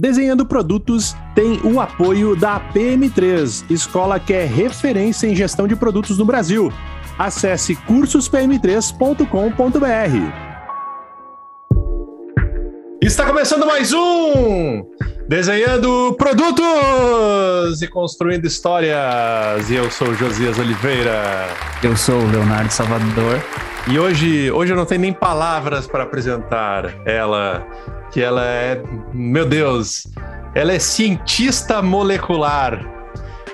Desenhando 0.00 0.46
Produtos 0.46 1.14
tem 1.34 1.60
o 1.62 1.78
apoio 1.78 2.34
da 2.34 2.58
PM3, 2.72 3.70
escola 3.70 4.18
que 4.18 4.32
é 4.32 4.46
referência 4.46 5.26
em 5.26 5.36
gestão 5.36 5.68
de 5.68 5.76
produtos 5.76 6.16
no 6.16 6.24
Brasil. 6.24 6.72
Acesse 7.18 7.76
cursospm3.com.br. 7.76 9.26
Está 13.02 13.26
começando 13.26 13.66
mais 13.66 13.92
um 13.92 14.86
Desenhando 15.28 16.14
Produtos 16.14 17.82
e 17.82 17.86
Construindo 17.86 18.46
Histórias. 18.46 19.68
E 19.68 19.74
eu 19.74 19.90
sou 19.90 20.14
Josias 20.14 20.58
Oliveira. 20.58 21.46
Eu 21.82 21.94
sou 21.94 22.18
o 22.18 22.30
Leonardo 22.30 22.72
Salvador. 22.72 23.38
E 23.88 23.98
hoje, 23.98 24.50
hoje 24.52 24.72
eu 24.72 24.76
não 24.76 24.84
tenho 24.84 25.00
nem 25.00 25.12
palavras 25.12 25.86
para 25.86 26.04
apresentar 26.04 26.94
ela, 27.06 27.66
que 28.12 28.20
ela 28.20 28.44
é, 28.44 28.82
meu 29.12 29.46
Deus, 29.46 30.06
ela 30.54 30.72
é 30.72 30.78
cientista 30.78 31.80
molecular. 31.82 32.86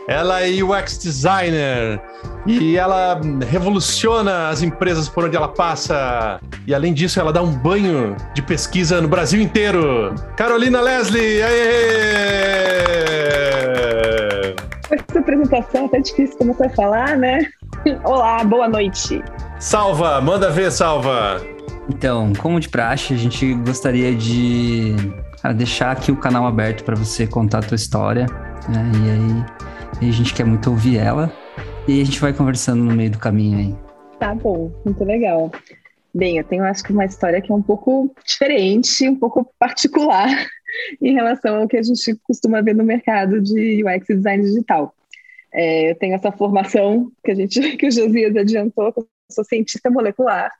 Ela 0.09 0.43
é 0.43 0.63
UX 0.63 0.99
designer 0.99 2.01
e 2.47 2.77
ela 2.77 3.21
revoluciona 3.49 4.49
as 4.49 4.63
empresas 4.63 5.09
por 5.09 5.25
onde 5.25 5.37
ela 5.37 5.49
passa. 5.49 6.39
E 6.67 6.75
além 6.75 6.95
disso, 6.95 7.19
ela 7.19 7.33
dá 7.33 7.43
um 7.43 7.51
banho 7.51 8.15
de 8.33 8.41
pesquisa 8.43 9.01
no 9.01 9.09
Brasil 9.09 9.41
inteiro. 9.41 10.15
Carolina 10.37 10.81
Leslie, 10.81 11.43
aê! 11.43 12.87
Essa 14.91 15.19
apresentação 15.19 15.83
é 15.83 15.85
até 15.87 16.01
difícil 16.01 16.39
começar 16.39 16.67
a 16.67 16.71
falar, 16.71 17.17
né? 17.17 17.49
Olá, 18.05 18.45
boa 18.45 18.69
noite. 18.69 19.23
Salva, 19.59 20.21
manda 20.21 20.51
ver, 20.51 20.71
Salva. 20.71 21.41
Então, 21.89 22.33
como 22.35 22.61
de 22.61 22.69
praxe, 22.69 23.15
a 23.15 23.17
gente 23.17 23.55
gostaria 23.55 24.15
de 24.15 24.95
cara, 25.41 25.55
deixar 25.55 25.93
aqui 25.93 26.13
o 26.13 26.17
canal 26.17 26.47
aberto 26.47 26.85
para 26.85 26.95
você 26.95 27.27
contar 27.27 27.59
a 27.59 27.63
tua 27.63 27.75
história, 27.75 28.27
né? 28.69 29.45
E 30.01 30.05
aí 30.05 30.09
a 30.11 30.13
gente 30.13 30.35
quer 30.35 30.45
muito 30.45 30.69
ouvir 30.71 30.99
ela 30.99 31.33
e 31.89 32.03
a 32.03 32.05
gente 32.05 32.21
vai 32.21 32.35
conversando 32.35 32.85
no 32.85 32.95
meio 32.95 33.11
do 33.11 33.19
caminho 33.19 33.59
aí. 33.59 33.75
Tá 34.19 34.35
bom, 34.35 34.71
muito 34.85 35.03
legal. 35.05 35.51
Bem, 36.15 36.39
eu 36.39 36.45
tenho 36.45 36.65
acho 36.65 36.83
que 36.83 36.93
uma 36.93 37.05
história 37.05 37.41
que 37.41 37.51
é 37.51 37.55
um 37.55 37.63
pouco 37.63 38.15
diferente, 38.27 39.09
um 39.09 39.17
pouco 39.17 39.51
particular 39.59 40.29
em 41.01 41.15
relação 41.15 41.63
ao 41.63 41.69
que 41.69 41.79
a 41.79 41.83
gente 41.83 42.15
costuma 42.25 42.61
ver 42.61 42.75
no 42.75 42.85
mercado 42.85 43.41
de 43.41 43.83
UX 43.83 44.11
e 44.11 44.17
design 44.17 44.45
digital. 44.45 44.95
É, 45.53 45.93
eu 45.93 45.95
tenho 45.95 46.15
essa 46.15 46.31
formação 46.31 47.11
que 47.25 47.31
a 47.31 47.35
gente 47.35 47.61
que 47.79 47.87
o 47.87 47.91
Josias 47.91 48.37
adiantou, 48.37 48.93
sou 49.31 49.45
cientista 49.45 49.91
molecular. 49.91 50.51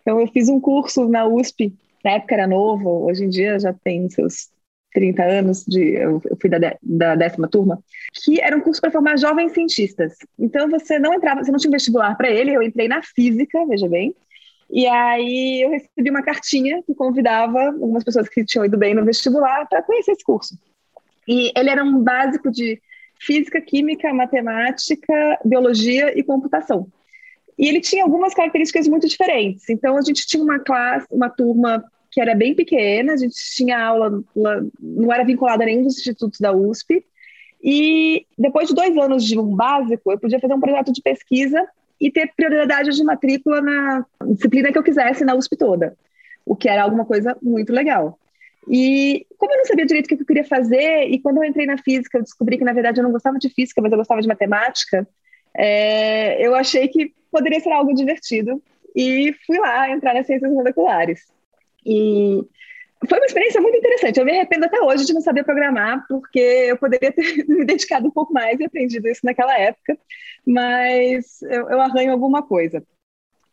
Então 0.00 0.20
eu 0.20 0.26
fiz 0.28 0.48
um 0.48 0.60
curso 0.60 1.08
na 1.08 1.26
USP, 1.26 1.74
na 2.04 2.12
época 2.12 2.34
era 2.34 2.46
novo, 2.46 3.06
hoje 3.06 3.24
em 3.24 3.28
dia 3.28 3.58
já 3.58 3.72
tem 3.72 4.08
seus 4.08 4.50
30 4.92 5.22
anos, 5.22 5.64
de, 5.66 5.94
eu, 5.94 6.22
fui 6.40 6.48
da, 6.48 6.76
da 6.82 7.14
décima 7.14 7.48
turma, 7.48 7.78
que 8.14 8.40
era 8.40 8.56
um 8.56 8.60
curso 8.60 8.80
para 8.80 8.90
formar 8.90 9.18
jovens 9.18 9.52
cientistas. 9.52 10.14
Então 10.38 10.70
você 10.70 10.98
não 10.98 11.12
entrava, 11.12 11.44
você 11.44 11.50
não 11.50 11.58
tinha 11.58 11.70
vestibular 11.70 12.14
para 12.16 12.30
ele, 12.30 12.54
eu 12.54 12.62
entrei 12.62 12.88
na 12.88 13.02
física, 13.02 13.66
veja 13.66 13.88
bem, 13.88 14.14
e 14.70 14.86
aí 14.86 15.62
eu 15.62 15.70
recebi 15.70 16.10
uma 16.10 16.22
cartinha 16.22 16.82
que 16.82 16.94
convidava 16.94 17.66
algumas 17.66 18.02
pessoas 18.02 18.28
que 18.28 18.44
tinham 18.44 18.64
ido 18.64 18.78
bem 18.78 18.94
no 18.94 19.04
vestibular 19.04 19.66
para 19.68 19.82
conhecer 19.82 20.12
esse 20.12 20.24
curso. 20.24 20.58
E 21.28 21.52
ele 21.56 21.70
era 21.70 21.84
um 21.84 22.02
básico 22.02 22.50
de 22.50 22.80
física, 23.20 23.60
química, 23.60 24.12
matemática, 24.12 25.38
biologia 25.44 26.18
e 26.18 26.22
computação. 26.22 26.88
E 27.58 27.68
ele 27.68 27.80
tinha 27.80 28.04
algumas 28.04 28.34
características 28.34 28.86
muito 28.86 29.08
diferentes. 29.08 29.68
Então 29.68 29.96
a 29.96 30.02
gente 30.02 30.26
tinha 30.26 30.42
uma 30.42 30.58
classe, 30.58 31.06
uma 31.10 31.30
turma 31.30 31.84
que 32.10 32.20
era 32.20 32.34
bem 32.34 32.54
pequena, 32.54 33.12
a 33.12 33.16
gente 33.16 33.36
tinha 33.54 33.78
aula, 33.78 34.22
não 34.80 35.12
era 35.12 35.24
vinculada 35.24 35.62
a 35.62 35.66
nenhum 35.66 35.82
dos 35.82 35.98
institutos 35.98 36.40
da 36.40 36.52
USP. 36.52 37.04
E 37.62 38.26
depois 38.38 38.68
de 38.68 38.74
dois 38.74 38.96
anos 38.96 39.24
de 39.24 39.38
um 39.38 39.54
básico, 39.54 40.12
eu 40.12 40.18
podia 40.18 40.40
fazer 40.40 40.54
um 40.54 40.60
projeto 40.60 40.92
de 40.92 41.02
pesquisa 41.02 41.66
e 42.00 42.10
ter 42.10 42.30
prioridade 42.36 42.90
de 42.90 43.02
matrícula 43.02 43.60
na 43.60 44.06
disciplina 44.26 44.70
que 44.70 44.78
eu 44.78 44.82
quisesse 44.82 45.24
na 45.24 45.34
USP 45.34 45.56
toda, 45.56 45.96
o 46.44 46.54
que 46.54 46.68
era 46.68 46.82
alguma 46.82 47.04
coisa 47.04 47.36
muito 47.42 47.72
legal. 47.72 48.18
E 48.68 49.26
como 49.38 49.52
eu 49.52 49.58
não 49.58 49.64
sabia 49.64 49.86
direito 49.86 50.06
o 50.06 50.08
que 50.08 50.22
eu 50.22 50.26
queria 50.26 50.44
fazer, 50.44 51.08
e 51.08 51.18
quando 51.20 51.38
eu 51.38 51.44
entrei 51.44 51.66
na 51.66 51.78
física, 51.78 52.18
eu 52.18 52.22
descobri 52.22 52.58
que 52.58 52.64
na 52.64 52.72
verdade 52.72 53.00
eu 53.00 53.04
não 53.04 53.12
gostava 53.12 53.38
de 53.38 53.48
física, 53.48 53.80
mas 53.80 53.92
eu 53.92 53.98
gostava 53.98 54.20
de 54.20 54.28
matemática, 54.28 55.08
é, 55.56 56.46
eu 56.46 56.54
achei 56.54 56.88
que 56.88 57.12
poderia 57.36 57.60
ser 57.60 57.70
algo 57.70 57.92
divertido 57.92 58.62
e 58.94 59.34
fui 59.46 59.58
lá 59.58 59.90
entrar 59.90 60.14
nas 60.14 60.26
ciências 60.26 60.50
moleculares. 60.50 61.20
E 61.84 62.42
foi 63.06 63.18
uma 63.18 63.26
experiência 63.26 63.60
muito 63.60 63.76
interessante. 63.76 64.18
Eu 64.18 64.24
me 64.24 64.32
arrependo 64.32 64.64
até 64.64 64.80
hoje 64.80 65.04
de 65.04 65.12
não 65.12 65.20
saber 65.20 65.44
programar, 65.44 66.06
porque 66.08 66.38
eu 66.38 66.78
poderia 66.78 67.12
ter 67.12 67.44
me 67.46 67.64
dedicado 67.64 68.08
um 68.08 68.10
pouco 68.10 68.32
mais 68.32 68.58
e 68.58 68.64
aprendido 68.64 69.06
isso 69.06 69.20
naquela 69.22 69.56
época, 69.58 69.98
mas 70.46 71.42
eu, 71.42 71.68
eu 71.68 71.80
arranho 71.80 72.12
alguma 72.12 72.42
coisa. 72.42 72.82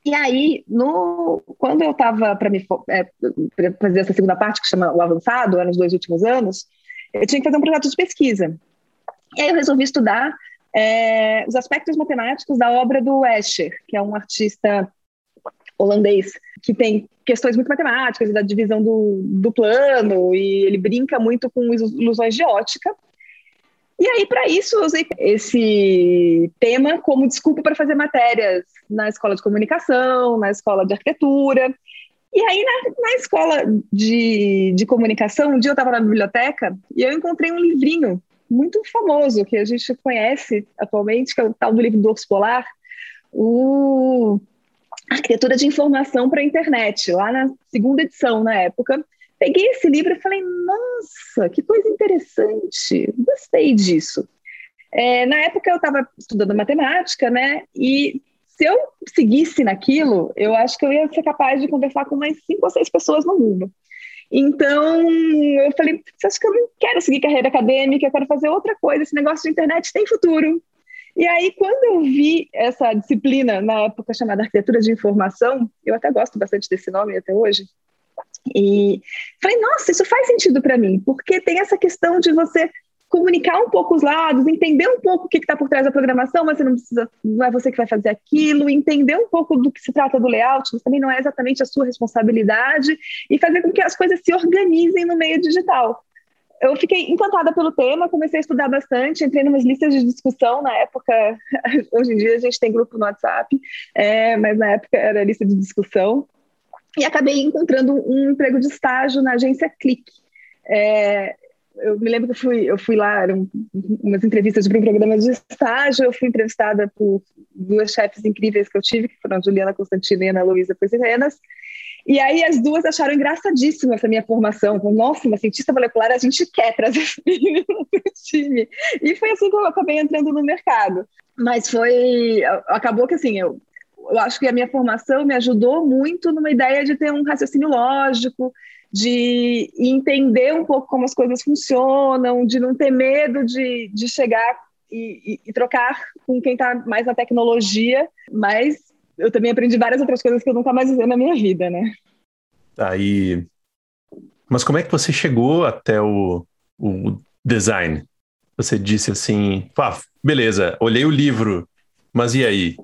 E 0.05 0.13
aí, 0.13 0.63
no, 0.67 1.41
quando 1.57 1.81
eu 1.81 1.91
estava 1.91 2.35
para 2.35 2.49
é, 2.89 3.73
fazer 3.81 3.99
essa 3.99 4.13
segunda 4.13 4.35
parte, 4.35 4.61
que 4.61 4.67
chama 4.67 4.93
o 4.93 5.01
avançado, 5.01 5.63
nos 5.63 5.77
dois 5.77 5.93
últimos 5.93 6.23
anos, 6.23 6.67
eu 7.13 7.25
tinha 7.25 7.39
que 7.39 7.45
fazer 7.45 7.57
um 7.57 7.61
projeto 7.61 7.89
de 7.89 7.95
pesquisa. 7.95 8.57
E 9.37 9.41
aí 9.41 9.49
eu 9.49 9.55
resolvi 9.55 9.83
estudar 9.83 10.33
é, 10.75 11.45
os 11.47 11.55
aspectos 11.55 11.95
matemáticos 11.95 12.57
da 12.57 12.71
obra 12.71 13.01
do 13.01 13.25
Escher, 13.25 13.77
que 13.87 13.95
é 13.95 14.01
um 14.01 14.15
artista 14.15 14.91
holandês 15.77 16.31
que 16.61 16.73
tem 16.73 17.07
questões 17.25 17.55
muito 17.55 17.67
matemáticas 17.67 18.33
da 18.33 18.41
divisão 18.41 18.81
do, 18.81 19.21
do 19.23 19.51
plano 19.51 20.33
e 20.35 20.65
ele 20.65 20.77
brinca 20.77 21.19
muito 21.19 21.49
com 21.49 21.73
ilusões 21.73 22.35
de 22.35 22.43
ótica. 22.43 22.93
E 23.99 24.07
aí, 24.07 24.25
para 24.25 24.47
isso, 24.47 24.75
eu 24.75 24.85
usei 24.85 25.05
esse 25.17 26.51
tema 26.59 26.97
como 26.97 27.27
desculpa 27.27 27.61
para 27.61 27.75
fazer 27.75 27.95
matérias 27.95 28.65
na 28.89 29.07
escola 29.07 29.35
de 29.35 29.41
comunicação, 29.41 30.37
na 30.37 30.49
escola 30.49 30.85
de 30.85 30.93
arquitetura. 30.93 31.73
E 32.33 32.41
aí, 32.41 32.65
na, 32.65 32.91
na 32.99 33.15
escola 33.15 33.63
de, 33.91 34.73
de 34.75 34.85
comunicação, 34.85 35.53
um 35.53 35.59
dia 35.59 35.69
eu 35.69 35.73
estava 35.73 35.91
na 35.91 35.99
biblioteca 35.99 36.75
e 36.95 37.03
eu 37.03 37.13
encontrei 37.13 37.51
um 37.51 37.59
livrinho 37.59 38.21
muito 38.53 38.81
famoso 38.91 39.43
que 39.43 39.57
a 39.57 39.65
gente 39.65 39.95
conhece 39.95 40.67
atualmente, 40.77 41.33
que 41.33 41.41
é 41.41 41.43
o 41.43 41.53
tal 41.53 41.73
do 41.73 41.81
livro 41.81 41.99
do 41.99 42.09
Urso 42.09 42.27
Polar, 42.27 42.65
o 43.31 44.39
Arquitetura 45.09 45.55
de 45.55 45.65
Informação 45.65 46.29
para 46.29 46.41
a 46.41 46.43
Internet, 46.43 47.11
lá 47.11 47.31
na 47.31 47.49
segunda 47.69 48.03
edição, 48.03 48.43
na 48.43 48.53
época. 48.53 49.03
Peguei 49.39 49.65
esse 49.69 49.89
livro 49.89 50.13
e 50.13 50.21
falei, 50.21 50.41
nossa, 50.41 51.49
que 51.49 51.61
coisa 51.61 51.89
interessante, 51.89 53.13
gostei 53.17 53.73
disso. 53.73 54.27
É, 54.91 55.25
na 55.25 55.37
época 55.37 55.71
eu 55.71 55.77
estava 55.77 56.07
estudando 56.17 56.55
matemática, 56.55 57.29
né, 57.29 57.63
e 57.75 58.21
se 58.47 58.65
eu 58.65 58.77
seguisse 59.13 59.63
naquilo, 59.63 60.31
eu 60.35 60.53
acho 60.53 60.77
que 60.77 60.85
eu 60.85 60.93
ia 60.93 61.11
ser 61.11 61.23
capaz 61.23 61.59
de 61.59 61.67
conversar 61.67 62.05
com 62.05 62.15
mais 62.15 62.37
cinco 62.45 62.65
ou 62.65 62.69
seis 62.69 62.87
pessoas 62.87 63.25
no 63.25 63.37
mundo. 63.37 63.71
Então, 64.35 65.11
eu 65.11 65.71
falei, 65.77 66.03
acha 66.25 66.39
que 66.39 66.47
eu 66.47 66.53
não 66.53 66.67
quero 66.79 66.99
seguir 66.99 67.19
carreira 67.19 67.49
acadêmica, 67.49 68.07
eu 68.07 68.11
quero 68.11 68.25
fazer 68.25 68.49
outra 68.49 68.75
coisa, 68.81 69.03
esse 69.03 69.13
negócio 69.13 69.43
de 69.43 69.51
internet 69.51 69.93
tem 69.93 70.07
futuro. 70.07 70.59
E 71.15 71.27
aí, 71.27 71.51
quando 71.51 71.83
eu 71.83 72.01
vi 72.01 72.49
essa 72.51 72.91
disciplina, 72.95 73.61
na 73.61 73.81
época 73.81 74.11
chamada 74.11 74.41
Arquitetura 74.41 74.79
de 74.79 74.91
Informação, 74.91 75.69
eu 75.85 75.93
até 75.93 76.11
gosto 76.11 76.39
bastante 76.39 76.67
desse 76.67 76.89
nome 76.89 77.15
até 77.15 77.31
hoje, 77.31 77.65
e 78.55 78.99
falei, 79.39 79.57
nossa, 79.59 79.91
isso 79.91 80.03
faz 80.03 80.25
sentido 80.25 80.63
para 80.63 80.79
mim, 80.79 80.99
porque 80.99 81.39
tem 81.39 81.59
essa 81.59 81.77
questão 81.77 82.19
de 82.19 82.33
você 82.33 82.71
comunicar 83.13 83.59
um 83.59 83.69
pouco 83.69 83.93
os 83.93 84.01
lados, 84.01 84.47
entender 84.47 84.87
um 84.87 84.99
pouco 84.99 85.25
o 85.25 85.29
que 85.29 85.37
está 85.37 85.55
por 85.55 85.69
trás 85.69 85.85
da 85.85 85.91
programação, 85.91 86.43
mas 86.43 86.57
você 86.57 86.63
não 86.63 86.71
precisa, 86.71 87.07
não 87.23 87.45
é 87.45 87.51
você 87.51 87.69
que 87.69 87.77
vai 87.77 87.85
fazer 87.85 88.09
aquilo, 88.09 88.67
entender 88.67 89.15
um 89.15 89.27
pouco 89.27 89.55
do 89.55 89.71
que 89.71 89.79
se 89.79 89.93
trata 89.93 90.19
do 90.19 90.27
layout, 90.27 90.67
mas 90.73 90.81
também 90.81 90.99
não 90.99 91.11
é 91.11 91.19
exatamente 91.19 91.61
a 91.61 91.65
sua 91.65 91.85
responsabilidade, 91.85 92.97
e 93.29 93.37
fazer 93.37 93.61
com 93.61 93.71
que 93.71 93.83
as 93.83 93.95
coisas 93.95 94.19
se 94.25 94.33
organizem 94.33 95.05
no 95.05 95.15
meio 95.15 95.39
digital 95.39 96.03
eu 96.61 96.77
fiquei 96.77 97.11
encantada 97.11 97.53
pelo 97.53 97.73
tema, 97.73 98.07
comecei 98.07 98.37
a 98.37 98.39
estudar 98.39 98.69
bastante, 98.69 99.25
entrei 99.25 99.43
em 99.43 99.49
umas 99.49 99.65
listas 99.65 99.93
de 99.93 100.01
discussão 100.01 100.61
na 100.61 100.73
época. 100.77 101.13
Hoje 101.91 102.13
em 102.13 102.15
dia 102.15 102.37
a 102.37 102.39
gente 102.39 102.57
tem 102.57 102.71
grupo 102.71 102.97
no 102.97 103.03
WhatsApp, 103.03 103.59
é, 103.93 104.37
mas 104.37 104.57
na 104.57 104.71
época 104.71 104.97
era 104.97 105.25
lista 105.25 105.45
de 105.45 105.55
discussão. 105.55 106.25
E 106.97 107.03
acabei 107.03 107.41
encontrando 107.41 107.93
um 108.09 108.29
emprego 108.31 108.61
de 108.61 108.67
estágio 108.67 109.21
na 109.21 109.33
agência 109.33 109.69
Click. 109.77 110.05
É, 110.65 111.35
eu 111.77 111.99
me 111.99 112.09
lembro 112.09 112.27
que 112.27 112.33
eu 112.33 112.39
fui, 112.39 112.63
eu 112.65 112.77
fui 112.77 112.95
lá, 112.95 113.23
eram 113.23 113.49
umas 114.01 114.23
entrevistas 114.23 114.67
para 114.67 114.77
um 114.77 114.81
programa 114.81 115.17
de 115.17 115.31
estágio, 115.31 116.05
eu 116.05 116.13
fui 116.13 116.27
entrevistada 116.27 116.91
por 116.95 117.21
duas 117.53 117.91
chefes 117.91 118.23
incríveis 118.25 118.69
que 118.69 118.77
eu 118.77 118.81
tive, 118.81 119.07
que 119.07 119.19
foram 119.21 119.37
a 119.37 119.41
Juliana 119.41 119.73
Constantino 119.73 120.23
e 120.23 120.27
a 120.27 120.31
Ana 120.31 120.43
Luísa 120.43 120.75
Coisirenas, 120.75 121.39
e 122.05 122.19
aí 122.19 122.43
as 122.43 122.61
duas 122.61 122.83
acharam 122.83 123.13
engraçadíssima 123.13 123.95
essa 123.95 124.07
minha 124.07 124.23
formação. 124.23 124.77
Nossa, 124.93 125.27
uma 125.27 125.37
cientista 125.37 125.71
molecular 125.71 126.11
a 126.11 126.17
gente 126.17 126.45
quer 126.51 126.75
trazer 126.75 126.99
esse 126.99 127.21
para 127.65 127.75
o 127.75 127.87
time. 128.25 128.67
E 129.01 129.15
foi 129.15 129.31
assim 129.31 129.49
que 129.49 129.55
eu 129.55 129.65
acabei 129.65 129.99
entrando 129.99 130.33
no 130.33 130.43
mercado. 130.43 131.07
Mas 131.37 131.69
foi... 131.69 132.43
Acabou 132.67 133.07
que 133.07 133.15
assim, 133.15 133.39
eu, 133.39 133.57
eu 134.13 134.19
acho 134.19 134.39
que 134.39 134.47
a 134.47 134.51
minha 134.51 134.67
formação 134.67 135.25
me 135.25 135.33
ajudou 135.33 135.85
muito 135.85 136.31
numa 136.31 136.51
ideia 136.51 136.83
de 136.83 136.95
ter 136.95 137.11
um 137.11 137.23
raciocínio 137.23 137.67
lógico, 137.67 138.53
de 138.91 139.73
entender 139.75 140.53
um 140.53 140.63
pouco 140.63 140.87
como 140.87 141.03
as 141.03 141.15
coisas 141.15 141.41
funcionam, 141.41 142.45
de 142.45 142.59
não 142.59 142.75
ter 142.75 142.91
medo 142.91 143.43
de, 143.43 143.89
de 143.91 144.07
chegar 144.07 144.55
e, 144.91 145.39
e, 145.45 145.49
e 145.49 145.53
trocar 145.53 145.99
com 146.27 146.39
quem 146.39 146.53
está 146.53 146.75
mais 146.85 147.07
na 147.07 147.15
tecnologia, 147.15 148.07
mas 148.31 148.77
eu 149.17 149.31
também 149.31 149.49
aprendi 149.49 149.77
várias 149.77 149.99
outras 149.99 150.21
coisas 150.21 150.43
que 150.43 150.49
eu 150.49 150.53
nunca 150.53 150.71
mais 150.71 150.91
usei 150.91 151.07
na 151.07 151.17
minha 151.17 151.33
vida, 151.33 151.71
né? 151.71 151.91
Aí, 152.77 153.43
mas 154.47 154.63
como 154.63 154.77
é 154.77 154.83
que 154.83 154.91
você 154.91 155.11
chegou 155.11 155.65
até 155.65 155.99
o, 155.99 156.45
o 156.77 157.17
design? 157.43 158.03
Você 158.55 158.77
disse 158.77 159.09
assim, 159.09 159.71
ah, 159.75 159.99
beleza, 160.23 160.77
olhei 160.79 161.03
o 161.03 161.09
livro, 161.09 161.67
mas 162.13 162.35
e 162.35 162.45
aí? 162.45 162.77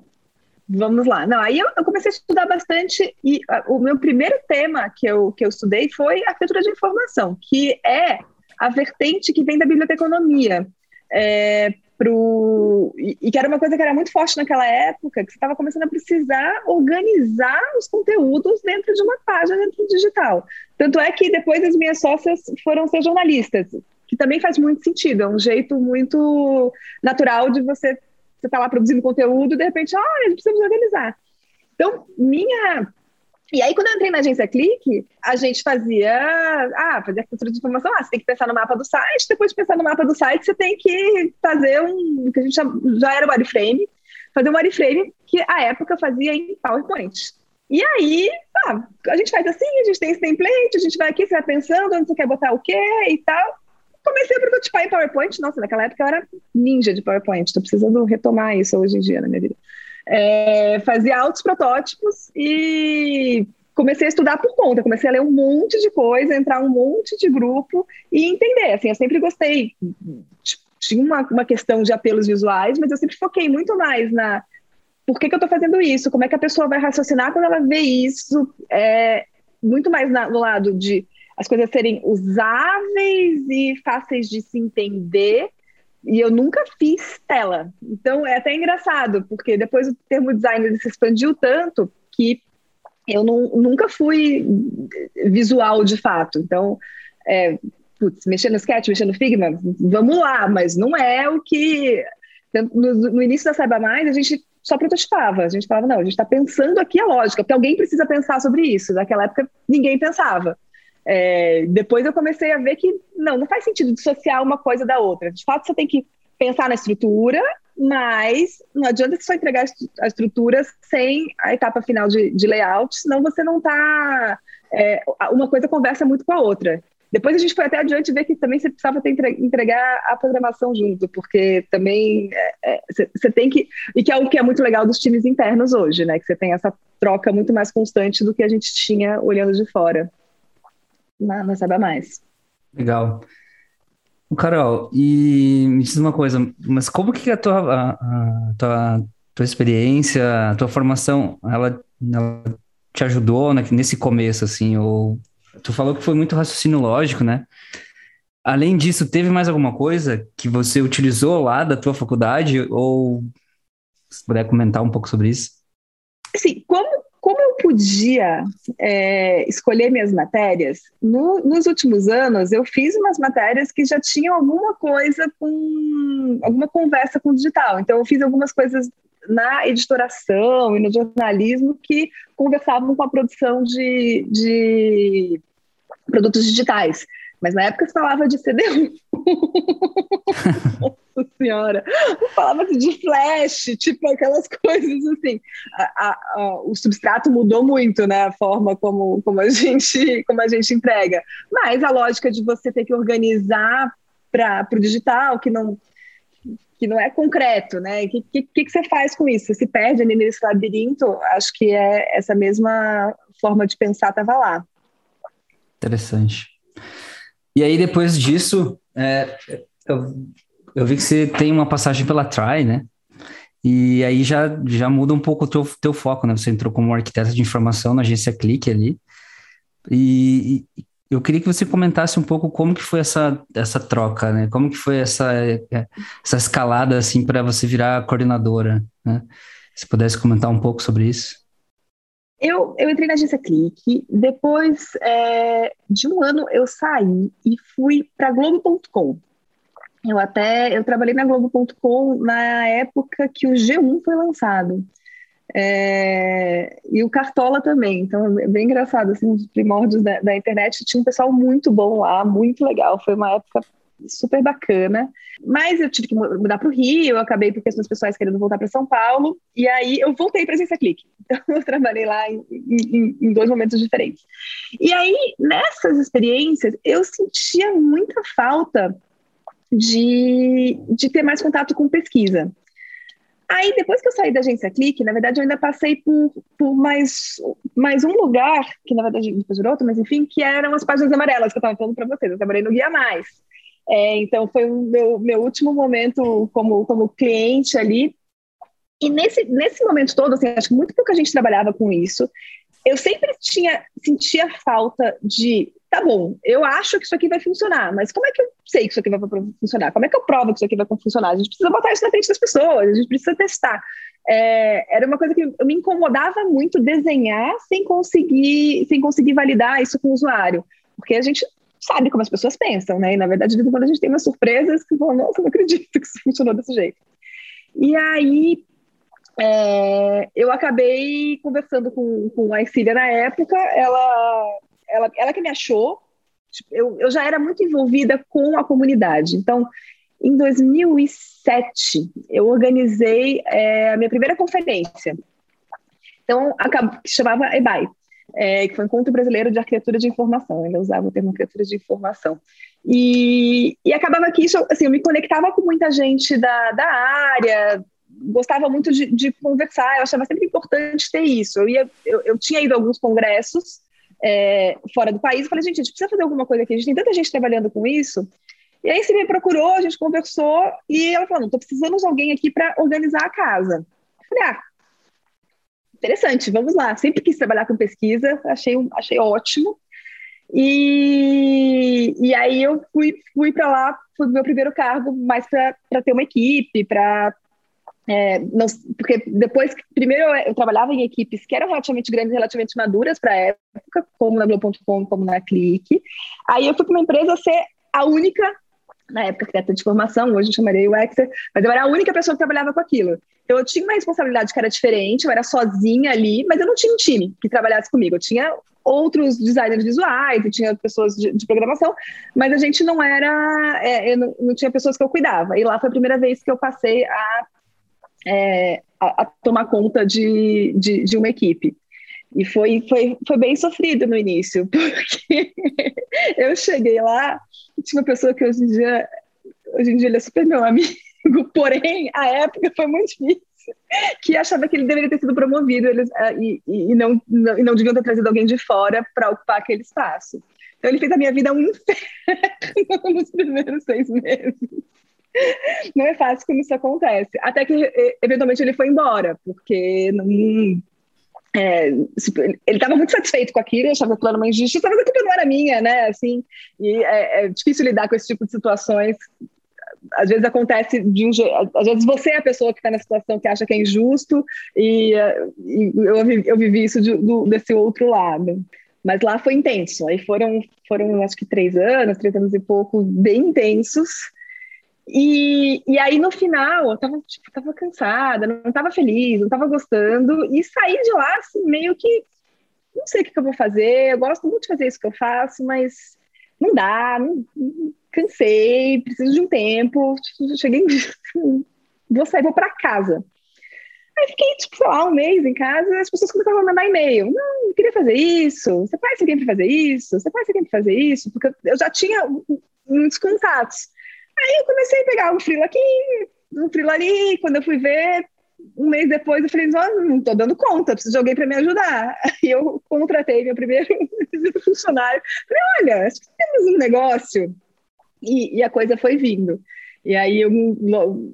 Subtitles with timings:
[0.72, 1.26] Vamos lá.
[1.26, 5.04] Não, aí eu, eu comecei a estudar bastante e a, o meu primeiro tema que
[5.04, 8.20] eu, que eu estudei foi arquitetura de informação, que é
[8.56, 10.68] a vertente que vem da biblioteconomia.
[11.12, 15.32] É, pro, e, e que era uma coisa que era muito forte naquela época, que
[15.32, 20.46] você estava começando a precisar organizar os conteúdos dentro de uma página dentro do digital.
[20.78, 23.66] Tanto é que depois as minhas sócias foram ser jornalistas,
[24.06, 27.98] que também faz muito sentido, é um jeito muito natural de você
[28.40, 31.16] você está lá produzindo conteúdo de repente, ah, a gente precisa organizar.
[31.74, 32.92] Então, minha.
[33.52, 36.12] E aí, quando eu entrei na agência Clique, a gente fazia.
[36.76, 37.92] Ah, fazia arquitetura de informação.
[37.94, 39.26] Ah, você tem que pensar no mapa do site.
[39.28, 42.30] Depois de pensar no mapa do site, você tem que fazer um.
[42.32, 43.88] Que a gente já era wireframe.
[44.34, 47.32] Fazer um wireframe que a época fazia em PowerPoint.
[47.68, 48.28] E aí,
[48.66, 51.34] ah, a gente faz assim, a gente tem esse template, a gente vai aqui, você
[51.34, 52.78] vai pensando onde você quer botar o quê
[53.08, 53.60] e tal
[54.04, 55.40] comecei a prototipar em PowerPoint.
[55.40, 57.46] Nossa, naquela época eu era ninja de PowerPoint.
[57.46, 59.56] Estou precisando retomar isso hoje em dia na minha vida.
[60.06, 64.82] É, fazia altos protótipos e comecei a estudar por conta.
[64.82, 68.72] Comecei a ler um monte de coisa, entrar um monte de grupo e entender.
[68.72, 69.72] Assim, eu sempre gostei.
[70.78, 74.42] Tinha uma, uma questão de apelos visuais, mas eu sempre foquei muito mais na
[75.06, 77.46] por que, que eu estou fazendo isso, como é que a pessoa vai raciocinar quando
[77.46, 79.24] ela vê isso, é,
[79.60, 81.04] muito mais na, no lado de
[81.40, 85.48] as coisas serem usáveis e fáceis de se entender.
[86.04, 87.72] E eu nunca fiz tela.
[87.82, 92.42] Então é até engraçado, porque depois o termo design se expandiu tanto que
[93.08, 94.46] eu não, nunca fui
[95.24, 96.38] visual de fato.
[96.38, 96.78] Então,
[97.26, 97.58] é,
[97.98, 102.04] putz, no Sketch, mexer no Figma, vamos lá, mas não é o que.
[102.52, 105.42] No, no início da Saiba Mais, a gente só prototipava.
[105.42, 108.40] A gente falava, não, a gente está pensando aqui a lógica, porque alguém precisa pensar
[108.40, 108.92] sobre isso.
[108.92, 110.58] Naquela época, ninguém pensava.
[111.04, 114.98] É, depois eu comecei a ver que não, não faz sentido dissociar uma coisa da
[114.98, 115.30] outra.
[115.30, 116.06] De fato, você tem que
[116.38, 117.40] pensar na estrutura,
[117.76, 119.64] mas não adianta só entregar
[120.00, 124.38] a estrutura sem a etapa final de, de layout, senão você não está.
[124.72, 125.02] É,
[125.32, 126.82] uma coisa conversa muito com a outra.
[127.12, 130.72] Depois a gente foi até adiante ver que também você precisava ter, entregar a programação
[130.72, 132.30] junto, porque também
[132.88, 133.68] você é, é, tem que.
[133.96, 136.18] E que é o que é muito legal dos times internos hoje, né?
[136.20, 139.68] Que você tem essa troca muito mais constante do que a gente tinha olhando de
[139.70, 140.10] fora
[141.20, 142.22] na, na Saiba Mais.
[142.74, 143.20] Legal.
[144.36, 149.44] Carol, e me diz uma coisa, mas como que a tua, a, a tua, tua
[149.44, 151.82] experiência, a tua formação, ela,
[152.12, 152.44] ela
[152.92, 155.18] te ajudou nesse começo, assim, ou
[155.64, 157.44] tu falou que foi muito raciocínio lógico, né?
[158.44, 163.24] Além disso, teve mais alguma coisa que você utilizou lá da tua faculdade, ou
[164.08, 165.50] se puder comentar um pouco sobre isso?
[166.36, 168.44] Sim, como como eu podia
[168.78, 174.34] é, escolher minhas matérias, no, nos últimos anos eu fiz umas matérias que já tinham
[174.34, 177.78] alguma coisa com alguma conversa com o digital.
[177.78, 178.90] Então eu fiz algumas coisas
[179.28, 185.40] na editoração e no jornalismo que conversavam com a produção de, de
[186.06, 187.06] produtos digitais.
[187.40, 188.90] Mas na época se falava de CD-ROM.
[191.20, 191.84] Nossa senhora!
[192.34, 195.40] Falava de flash, tipo aquelas coisas assim.
[195.74, 198.24] A, a, a, o substrato mudou muito, né?
[198.24, 201.22] A forma como, como, a gente, como a gente entrega.
[201.50, 203.92] Mas a lógica de você ter que organizar
[204.30, 205.78] para o digital, que não
[206.78, 208.04] que não é concreto, né?
[208.04, 209.44] O que, que, que, você faz com isso?
[209.44, 211.04] Você se perde ali nesse labirinto?
[211.32, 214.64] Acho que é essa mesma forma de pensar estava lá.
[215.76, 216.46] Interessante.
[217.54, 219.36] E aí, depois disso, é,
[219.86, 220.14] eu,
[220.74, 222.84] eu, vi que você tem uma passagem pela Try, né?
[223.62, 226.36] E aí já, já muda um pouco o teu, teu foco, né?
[226.36, 228.98] Você entrou como arquiteta de informação na agência Clique ali.
[229.90, 234.32] E, e eu queria que você comentasse um pouco como que foi essa, essa troca,
[234.32, 234.46] né?
[234.48, 235.32] Como que foi essa,
[236.24, 239.22] essa escalada, assim, para você virar coordenadora, né?
[239.74, 241.40] Se pudesse comentar um pouco sobre isso.
[242.40, 248.08] Eu, eu entrei na agência Clique, depois é, de um ano eu saí e fui
[248.16, 249.18] para Globo.com.
[250.08, 254.84] Eu até eu trabalhei na Globo.com na época que o G1 foi lançado.
[255.54, 260.84] É, e o Cartola também, então é bem engraçado, assim, os primórdios da, da, internet,
[260.84, 263.60] tinha um pessoal muito bom lá, muito legal, foi uma época
[264.08, 265.10] super bacana.
[265.44, 268.58] Mas eu tive que mudar para o Rio, eu acabei por questões pessoais querendo voltar
[268.58, 271.04] para São Paulo, e aí eu voltei para a Agência Clique.
[271.30, 274.24] Então eu trabalhei lá em, em, em, dois momentos diferentes.
[274.80, 278.96] E aí, nessas experiências, eu sentia muita falta
[279.70, 282.50] de, de ter mais contato com pesquisa.
[283.48, 286.72] Aí, depois que eu saí da agência Clique, na verdade, eu ainda passei por, por
[286.72, 287.34] mais,
[287.76, 291.12] mais um lugar, que na verdade depois virou outro, mas enfim, que eram as páginas
[291.12, 292.30] amarelas que eu estava falando para vocês.
[292.30, 293.26] Eu trabalhei no Guia Mais.
[293.88, 298.14] É, então, foi o meu, meu último momento como, como cliente ali.
[299.02, 302.30] E nesse, nesse momento todo, assim, acho que muito pouca gente trabalhava com isso.
[302.84, 307.92] Eu sempre tinha, sentia falta de tá bom, eu acho que isso aqui vai funcionar,
[307.92, 309.18] mas como é que eu sei que isso aqui vai
[309.58, 309.90] funcionar?
[309.90, 311.30] Como é que eu provo que isso aqui vai funcionar?
[311.30, 313.82] A gente precisa botar isso na frente das pessoas, a gente precisa testar.
[314.28, 319.98] É, era uma coisa que me incomodava muito desenhar sem conseguir, sem conseguir validar isso
[319.98, 320.64] com o usuário,
[320.96, 321.44] porque a gente
[321.80, 323.14] sabe como as pessoas pensam, né?
[323.14, 325.88] E na verdade, de quando a gente tem umas surpresas que falam, nossa, não acredito
[325.90, 326.98] que isso funcionou desse jeito.
[327.74, 328.64] E aí
[329.40, 335.48] é, eu acabei conversando com, com a Cília na época, ela ela, ela que me
[335.48, 335.98] achou.
[336.50, 339.36] Tipo, eu, eu já era muito envolvida com a comunidade.
[339.36, 339.66] Então,
[340.20, 345.16] em 2007, eu organizei é, a minha primeira conferência.
[346.24, 346.54] Então,
[347.02, 347.88] que chamava EBAI,
[348.34, 350.66] é, que foi o Encontro Brasileiro de Arquitetura de Informação.
[350.66, 352.40] Ele usava o termo arquitetura de informação.
[352.84, 357.84] E, e acabava que isso, assim, eu me conectava com muita gente da, da área,
[358.20, 361.60] gostava muito de, de conversar, eu achava sempre importante ter isso.
[361.60, 363.80] Eu, ia, eu, eu tinha ido a alguns congressos,
[364.22, 365.42] é, fora do país.
[365.42, 366.74] Eu falei, gente, a gente precisa fazer alguma coisa aqui.
[366.74, 368.28] A gente tem tanta gente trabalhando com isso.
[368.82, 372.06] E aí você me procurou, a gente conversou e ela falou, não, tô precisando de
[372.06, 373.86] alguém aqui para organizar a casa.
[374.20, 374.62] Eu falei, ah,
[375.94, 376.96] interessante, vamos lá.
[376.96, 379.78] Sempre quis trabalhar com pesquisa, achei, achei ótimo.
[380.52, 386.02] E, e aí eu fui, fui para lá, foi o meu primeiro cargo, mais para
[386.02, 387.34] ter uma equipe, para
[388.12, 388.66] é, não,
[388.98, 393.30] porque depois, primeiro eu, eu, trabalhava em equipes que eram relativamente grandes, relativamente maduras para
[393.30, 396.02] a época, como na Globo.com, como na Clique.
[396.48, 397.62] Aí eu fui para uma empresa ser
[397.92, 398.42] a única,
[399.12, 402.12] na época, arquiteta de formação, hoje eu chamaria o Exer, mas eu era a única
[402.12, 403.16] pessoa que trabalhava com aquilo.
[403.44, 406.74] Então eu tinha uma responsabilidade que era diferente, eu era sozinha ali, mas eu não
[406.74, 408.16] tinha um time que trabalhasse comigo.
[408.16, 408.52] Eu tinha
[408.84, 411.94] outros designers visuais, eu tinha pessoas de, de programação,
[412.34, 415.56] mas a gente não era, é, eu não, não tinha pessoas que eu cuidava.
[415.56, 417.46] E lá foi a primeira vez que eu passei a
[418.26, 421.76] é, a, a, tomar conta de, de, de, uma equipe.
[422.36, 425.52] E foi, foi, foi bem sofrido no início, porque
[426.36, 427.40] eu cheguei lá,
[427.84, 429.08] tinha uma pessoa que hoje em dia,
[429.74, 430.94] hoje em dia ele é super meu amigo,
[431.54, 433.40] porém, a época foi muito difícil,
[434.22, 437.62] que achava que ele deveria ter sido promovido eles, uh, e, e, não, não, e
[437.62, 440.42] não deviam ter trazido alguém de fora para ocupar aquele espaço.
[440.78, 444.54] Então ele fez a minha vida um inferno nos primeiros seis meses.
[445.94, 447.30] Não é fácil como isso acontece.
[447.40, 450.26] Até que, eventualmente, ele foi embora, porque não,
[451.56, 455.22] é, ele estava muito satisfeito com aquilo, achava que era uma injustiça, mas a culpa
[455.22, 456.06] não era minha, né?
[456.08, 456.44] Assim,
[456.78, 459.16] e é, é, difícil lidar com esse tipo de situações.
[460.14, 461.30] Às vezes acontece de um.
[461.74, 464.44] Às vezes você é a pessoa que está na situação que acha que é injusto,
[464.76, 468.64] e, e eu, vivi, eu vivi isso de, do, desse outro lado.
[469.04, 470.08] Mas lá foi intenso.
[470.08, 474.08] Aí foram, foram acho que três anos, três anos e pouco, bem intensos.
[475.12, 479.66] E, e aí, no final, eu tava, tipo, tava cansada, não tava feliz, não tava
[479.66, 482.24] gostando, e saí de lá, assim, meio que,
[482.94, 485.06] não sei o que, que eu vou fazer, eu gosto muito de fazer isso que
[485.06, 486.16] eu faço, mas
[486.60, 487.44] não dá, não,
[488.12, 490.84] cansei, preciso de um tempo, tipo, cheguei,
[492.10, 493.24] vou sair, vou para casa.
[494.18, 497.32] Aí fiquei, tipo, sei lá, um mês em casa, as pessoas começaram a mandar e-mail.
[497.32, 500.78] Não, eu queria fazer isso, você faz alguém para fazer isso, você faz alguém para
[500.78, 502.28] fazer isso, porque eu já tinha
[502.86, 503.88] muitos contatos.
[504.42, 508.24] Aí eu comecei a pegar um frilo aqui, um frilo ali, quando eu fui ver,
[508.76, 511.56] um mês depois eu falei, oh, não estou dando conta, preciso de alguém para me
[511.56, 512.16] ajudar.
[512.42, 513.86] Aí eu contratei meu primeiro
[514.64, 515.22] funcionário.
[515.48, 517.54] Falei, olha, acho que temos um negócio.
[518.22, 519.60] E, e a coisa foi vindo.
[520.04, 520.76] E aí, um,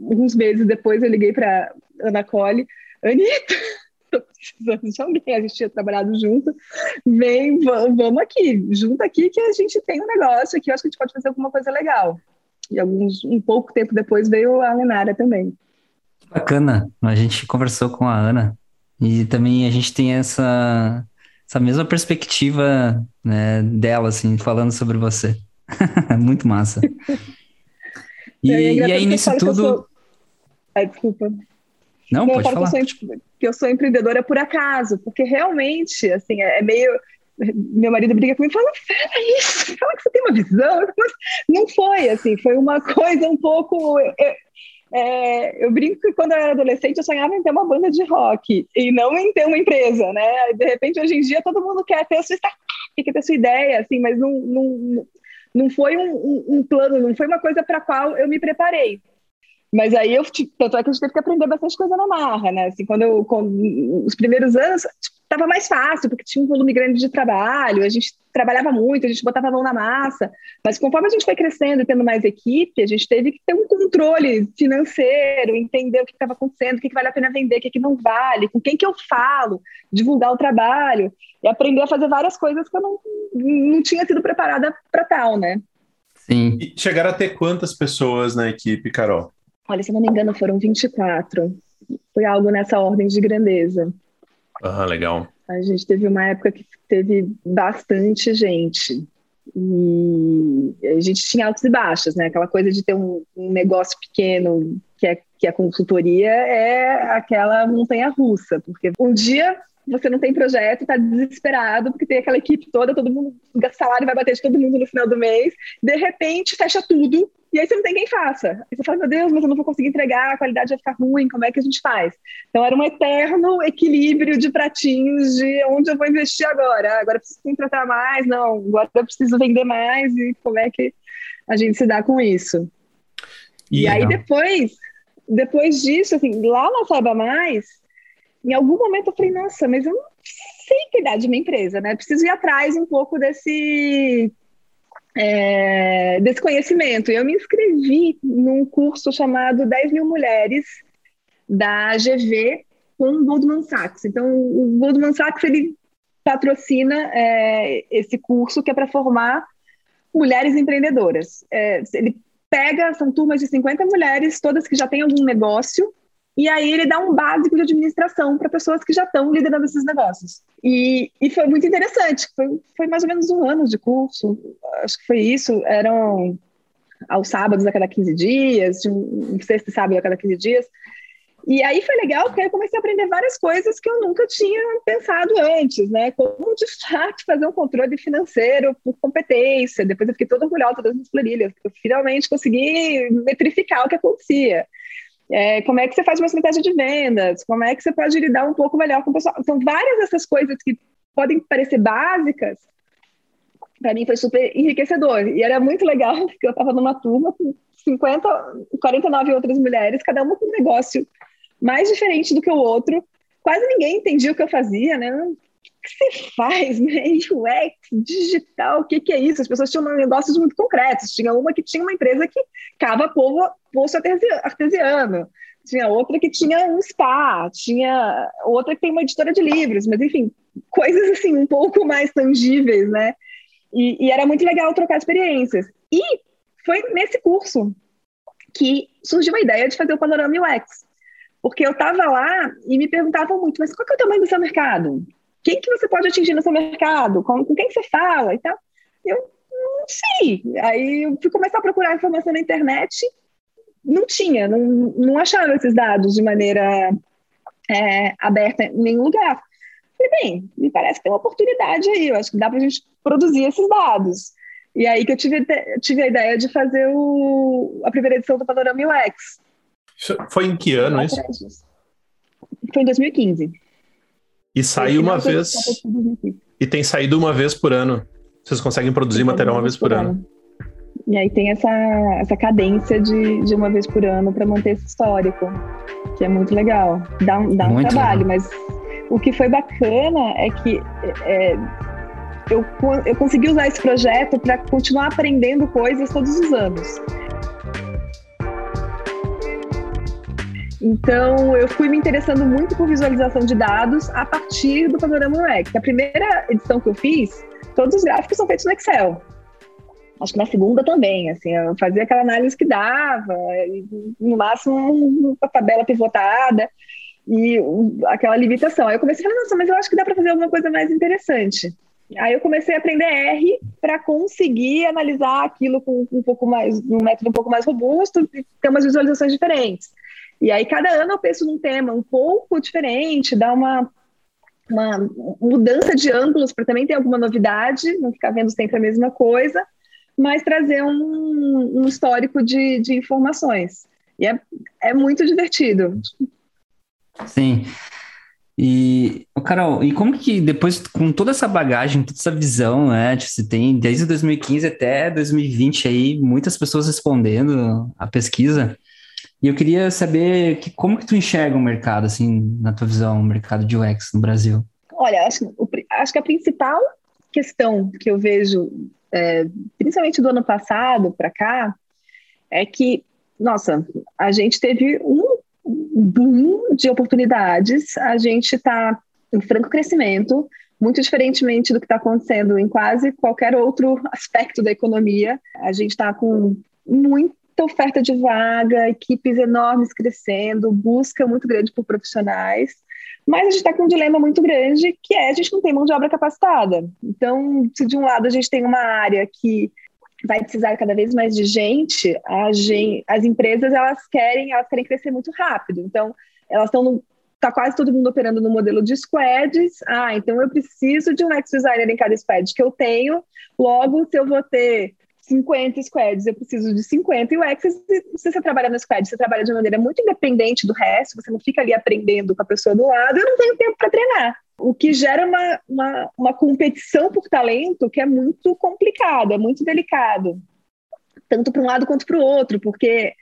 [0.03, 2.67] uns meses depois, eu liguei para Ana Cole,
[3.03, 3.55] Anitta,
[4.13, 6.55] estou precisando de alguém, a gente tinha trabalhado junto,
[7.05, 10.89] vem, vamos aqui, junta aqui que a gente tem um negócio aqui, eu acho que
[10.89, 12.21] a gente pode fazer alguma coisa legal.
[12.71, 15.53] E alguns, um pouco tempo depois veio a Lenara também.
[16.31, 16.91] Bacana.
[17.03, 18.57] A gente conversou com a Ana
[19.01, 21.07] e também a gente tem essa,
[21.49, 25.37] essa mesma perspectiva né, dela, assim, falando sobre você.
[26.19, 26.81] Muito massa.
[28.43, 29.55] E, é e aí, nisso tudo.
[29.55, 29.87] Sou...
[30.75, 31.33] Ai, desculpa.
[32.11, 32.71] Não, eu pode falar.
[32.71, 36.91] Que eu, sou, que eu, sou, empreendedora por acaso, porque realmente, assim, é, é meio
[37.39, 40.87] meu marido briga comigo e fala, fala isso, fala que você tem uma visão.
[41.49, 43.99] Não foi, assim, foi uma coisa um pouco...
[44.01, 44.35] Eu,
[44.93, 48.05] é, eu brinco que quando eu era adolescente eu sonhava em ter uma banda de
[48.05, 50.53] rock e não em ter uma empresa, né?
[50.55, 52.63] De repente, hoje em dia, todo mundo quer ter a sua startup,
[52.97, 55.07] quer ter a sua ideia, assim, mas não, não,
[55.55, 58.39] não foi um, um, um plano, não foi uma coisa para a qual eu me
[58.39, 59.01] preparei.
[59.73, 60.23] Mas aí eu,
[60.59, 62.67] tanto é que a gente teve que aprender bastante coisa na marra, né?
[62.69, 64.87] Assim, quando eu, com os primeiros anos,
[65.27, 69.09] estava mais fácil, porque tinha um volume grande de trabalho, a gente trabalhava muito, a
[69.09, 70.31] gente botava a mão na massa.
[70.65, 73.55] Mas conforme a gente foi crescendo e tendo mais equipe, a gente teve que ter
[73.55, 77.59] um controle financeiro, entender o que estava acontecendo, o que, que, vale a pena vender,
[77.59, 79.61] o que, que não vale, com quem que eu falo,
[79.93, 82.99] divulgar o trabalho e aprender a fazer várias coisas que eu não,
[83.35, 85.61] não tinha sido preparada para tal, né?
[86.15, 86.59] Sim.
[86.61, 89.33] E chegaram a ter quantas pessoas na equipe, Carol?
[89.69, 91.57] Olha, se não me engano, foram 24.
[92.15, 93.93] Foi algo nessa ordem de grandeza.
[94.63, 95.29] Ah, legal.
[95.49, 99.07] A gente teve uma época que teve bastante gente.
[99.55, 102.27] E a gente tinha altos e baixos, né?
[102.27, 107.67] Aquela coisa de ter um, um negócio pequeno, que é, que é consultoria, é aquela
[107.67, 108.61] montanha russa.
[108.61, 113.11] Porque um dia você não tem projeto, está desesperado, porque tem aquela equipe toda, todo
[113.11, 116.83] mundo, o salário vai bater de todo mundo no final do mês, de repente fecha
[116.83, 118.49] tudo, e aí você não tem quem faça.
[118.51, 120.97] Aí você fala, meu Deus, mas eu não vou conseguir entregar, a qualidade vai ficar
[120.99, 122.13] ruim, como é que a gente faz?
[122.51, 127.01] Então era um eterno equilíbrio de pratinhos de onde eu vou investir agora.
[127.01, 130.93] Agora eu preciso contratar mais, não, agora eu preciso vender mais, e como é que
[131.49, 132.69] a gente se dá com isso?
[133.71, 134.73] E, e aí depois,
[135.29, 137.67] depois disso, assim, lá na Saiba Mais,
[138.47, 141.97] em algum momento eu falei, nossa, mas eu não sei cuidar de minha empresa, né?
[141.97, 144.33] Preciso ir atrás um pouco desse,
[145.17, 147.11] é, desse conhecimento.
[147.11, 150.65] Eu me inscrevi num curso chamado 10 mil mulheres
[151.49, 152.65] da GV
[152.97, 154.05] com Goldman Sachs.
[154.05, 155.75] Então, o Goldman Sachs, ele
[156.23, 159.45] patrocina é, esse curso que é para formar
[160.15, 161.45] mulheres empreendedoras.
[161.51, 162.17] É, ele
[162.49, 165.93] pega, são turmas de 50 mulheres, todas que já têm algum negócio,
[166.37, 169.85] e aí ele dá um básico de administração para pessoas que já estão liderando esses
[169.85, 170.43] negócios.
[170.63, 172.29] E, e foi muito interessante.
[172.37, 174.39] Foi, foi mais ou menos um ano de curso.
[174.83, 175.63] Acho que foi isso.
[175.65, 176.39] Eram
[177.09, 180.67] aos sábados a cada 15 dias, um, um sexto sábado a cada 15 dias.
[181.47, 184.81] E aí foi legal porque eu comecei a aprender várias coisas que eu nunca tinha
[184.85, 186.11] pensado antes, né?
[186.11, 189.87] Como de fato fazer um controle financeiro por competência.
[189.87, 194.67] Depois eu fiquei toda orgulhosa das minhas planilhas, eu finalmente consegui metrificar o que acontecia.
[195.31, 197.45] É, como é que você faz uma estratégia de vendas?
[197.45, 199.35] Como é que você pode lidar um pouco melhor com o pessoal?
[199.45, 200.79] São várias dessas coisas que
[201.15, 202.59] podem parecer básicas,
[203.81, 205.27] para mim foi super enriquecedor.
[205.29, 208.29] E era muito legal, porque eu estava numa turma com 50,
[208.81, 211.07] 49 outras mulheres, cada uma com um negócio
[211.61, 213.03] mais diferente do que o outro.
[213.43, 215.13] Quase ninguém entendia o que eu fazia, né?
[215.87, 217.03] Que você faz, né?
[217.31, 219.43] UX, digital, o que, que é isso?
[219.43, 221.13] As pessoas tinham negócios muito concretos.
[221.13, 222.41] Tinha uma que tinha uma empresa que
[222.79, 225.29] cava povo, poço artesiano.
[225.67, 230.01] Tinha outra que tinha um spa, tinha outra que tem uma editora de livros, mas
[230.01, 230.31] enfim,
[230.71, 233.15] coisas assim um pouco mais tangíveis, né?
[233.75, 235.67] E, e era muito legal trocar experiências.
[235.93, 236.01] E
[236.65, 237.75] foi nesse curso
[238.55, 240.87] que surgiu a ideia de fazer o Panorama UX.
[241.43, 244.41] Porque eu estava lá e me perguntavam muito, mas qual é o tamanho do seu
[244.41, 245.07] mercado?
[245.47, 247.23] Quem que você pode atingir no seu mercado?
[247.23, 248.59] Com, com quem você fala e tal?
[249.05, 250.43] Eu não sei.
[250.61, 253.09] Aí eu fui começar a procurar informação na internet,
[253.85, 256.93] não tinha, não, não achava esses dados de maneira
[257.71, 259.41] é, aberta em nenhum lugar.
[259.97, 262.63] Falei, bem, me parece que tem uma oportunidade aí, eu acho que dá para a
[262.63, 264.33] gente produzir esses dados.
[264.75, 265.47] E aí que eu tive,
[265.81, 269.41] tive a ideia de fazer o, a primeira edição do Panorama UX.
[270.29, 271.23] Foi em que ano isso?
[272.75, 273.66] Foi em 2015.
[274.57, 275.53] E sai uma vez.
[276.59, 278.03] E tem saído uma vez por ano.
[278.43, 280.11] Vocês conseguem produzir material uma vez por ano.
[280.11, 280.27] ano.
[281.07, 281.71] E aí tem essa,
[282.21, 285.47] essa cadência de, de uma vez por ano para manter esse histórico,
[286.17, 287.03] que é muito legal.
[287.21, 288.39] Dá, um, dá um trabalho, legal.
[288.39, 288.51] mas
[289.11, 290.83] o que foi bacana é que
[291.25, 291.53] é,
[292.51, 292.65] eu,
[293.05, 297.01] eu consegui usar esse projeto para continuar aprendendo coisas todos os anos.
[300.81, 305.75] Então, eu fui me interessando muito por visualização de dados a partir do Panorama UX.
[305.75, 309.23] A primeira edição que eu fiz, todos os gráficos são feitos no Excel.
[310.21, 313.35] Acho que na segunda também, assim, eu fazia aquela análise que dava,
[314.21, 316.69] no máximo uma tabela pivotada
[317.27, 317.59] e
[318.07, 318.89] aquela limitação.
[318.89, 320.71] Aí eu comecei a falar, nossa, mas eu acho que dá para fazer alguma coisa
[320.71, 321.75] mais interessante.
[322.19, 327.03] Aí eu comecei a aprender R para conseguir analisar aquilo com um pouco mais, um
[327.03, 329.91] método um pouco mais robusto e ter umas visualizações diferentes.
[330.41, 333.91] E aí, cada ano eu penso num tema um pouco diferente, dá uma,
[334.71, 335.09] uma
[335.41, 339.65] mudança de ângulos para também ter alguma novidade, não ficar vendo sempre a mesma coisa,
[340.17, 343.87] mas trazer um, um histórico de, de informações.
[344.19, 344.41] E é,
[344.83, 346.01] é muito divertido.
[347.27, 347.65] Sim.
[348.59, 353.31] E, Carol, e como que depois, com toda essa bagagem, toda essa visão, né, tipo,
[353.31, 358.79] você tem desde 2015 até 2020 aí, muitas pessoas respondendo a pesquisa,
[359.43, 363.21] e eu queria saber que, como que tu enxerga o mercado, assim, na tua visão,
[363.21, 364.65] o mercado de UX no Brasil?
[364.93, 365.55] Olha, acho,
[365.93, 366.81] acho que a principal
[367.31, 368.71] questão que eu vejo,
[369.13, 369.47] é,
[369.77, 371.75] principalmente do ano passado para cá,
[372.51, 373.05] é que,
[373.39, 378.99] nossa, a gente teve um boom de oportunidades, a gente está
[379.33, 380.49] em franco crescimento,
[380.81, 385.39] muito diferentemente do que está acontecendo em quase qualquer outro aspecto da economia.
[385.57, 386.57] A gente está com
[387.57, 392.75] muita oferta de vaga, equipes enormes crescendo, busca muito grande por profissionais,
[393.27, 395.73] mas a gente está com um dilema muito grande, que é a gente não tem
[395.73, 396.89] mão de obra capacitada.
[397.03, 399.73] Então, se de um lado a gente tem uma área que
[400.27, 402.15] vai precisar cada vez mais de gente,
[402.53, 405.81] gente, as empresas elas querem, elas querem crescer muito rápido.
[405.81, 406.15] Então,
[406.49, 407.03] elas estão
[407.41, 409.83] tá quase todo mundo operando no modelo de squads.
[409.87, 413.23] Ah, então eu preciso de um ex designer em cada squad que eu tenho.
[413.59, 414.95] Logo, se eu vou ter
[415.27, 417.63] 50 squads, eu preciso de 50 e o UX,
[418.17, 421.41] se você trabalha no squad, você trabalha de maneira muito independente do resto, você não
[421.41, 424.37] fica ali aprendendo com a pessoa do lado, eu não tenho tempo para treinar.
[424.59, 429.65] O que gera uma, uma, uma, competição por talento que é muito complicada, é muito
[429.65, 430.41] delicado,
[431.29, 433.13] tanto para um lado quanto para o outro, porque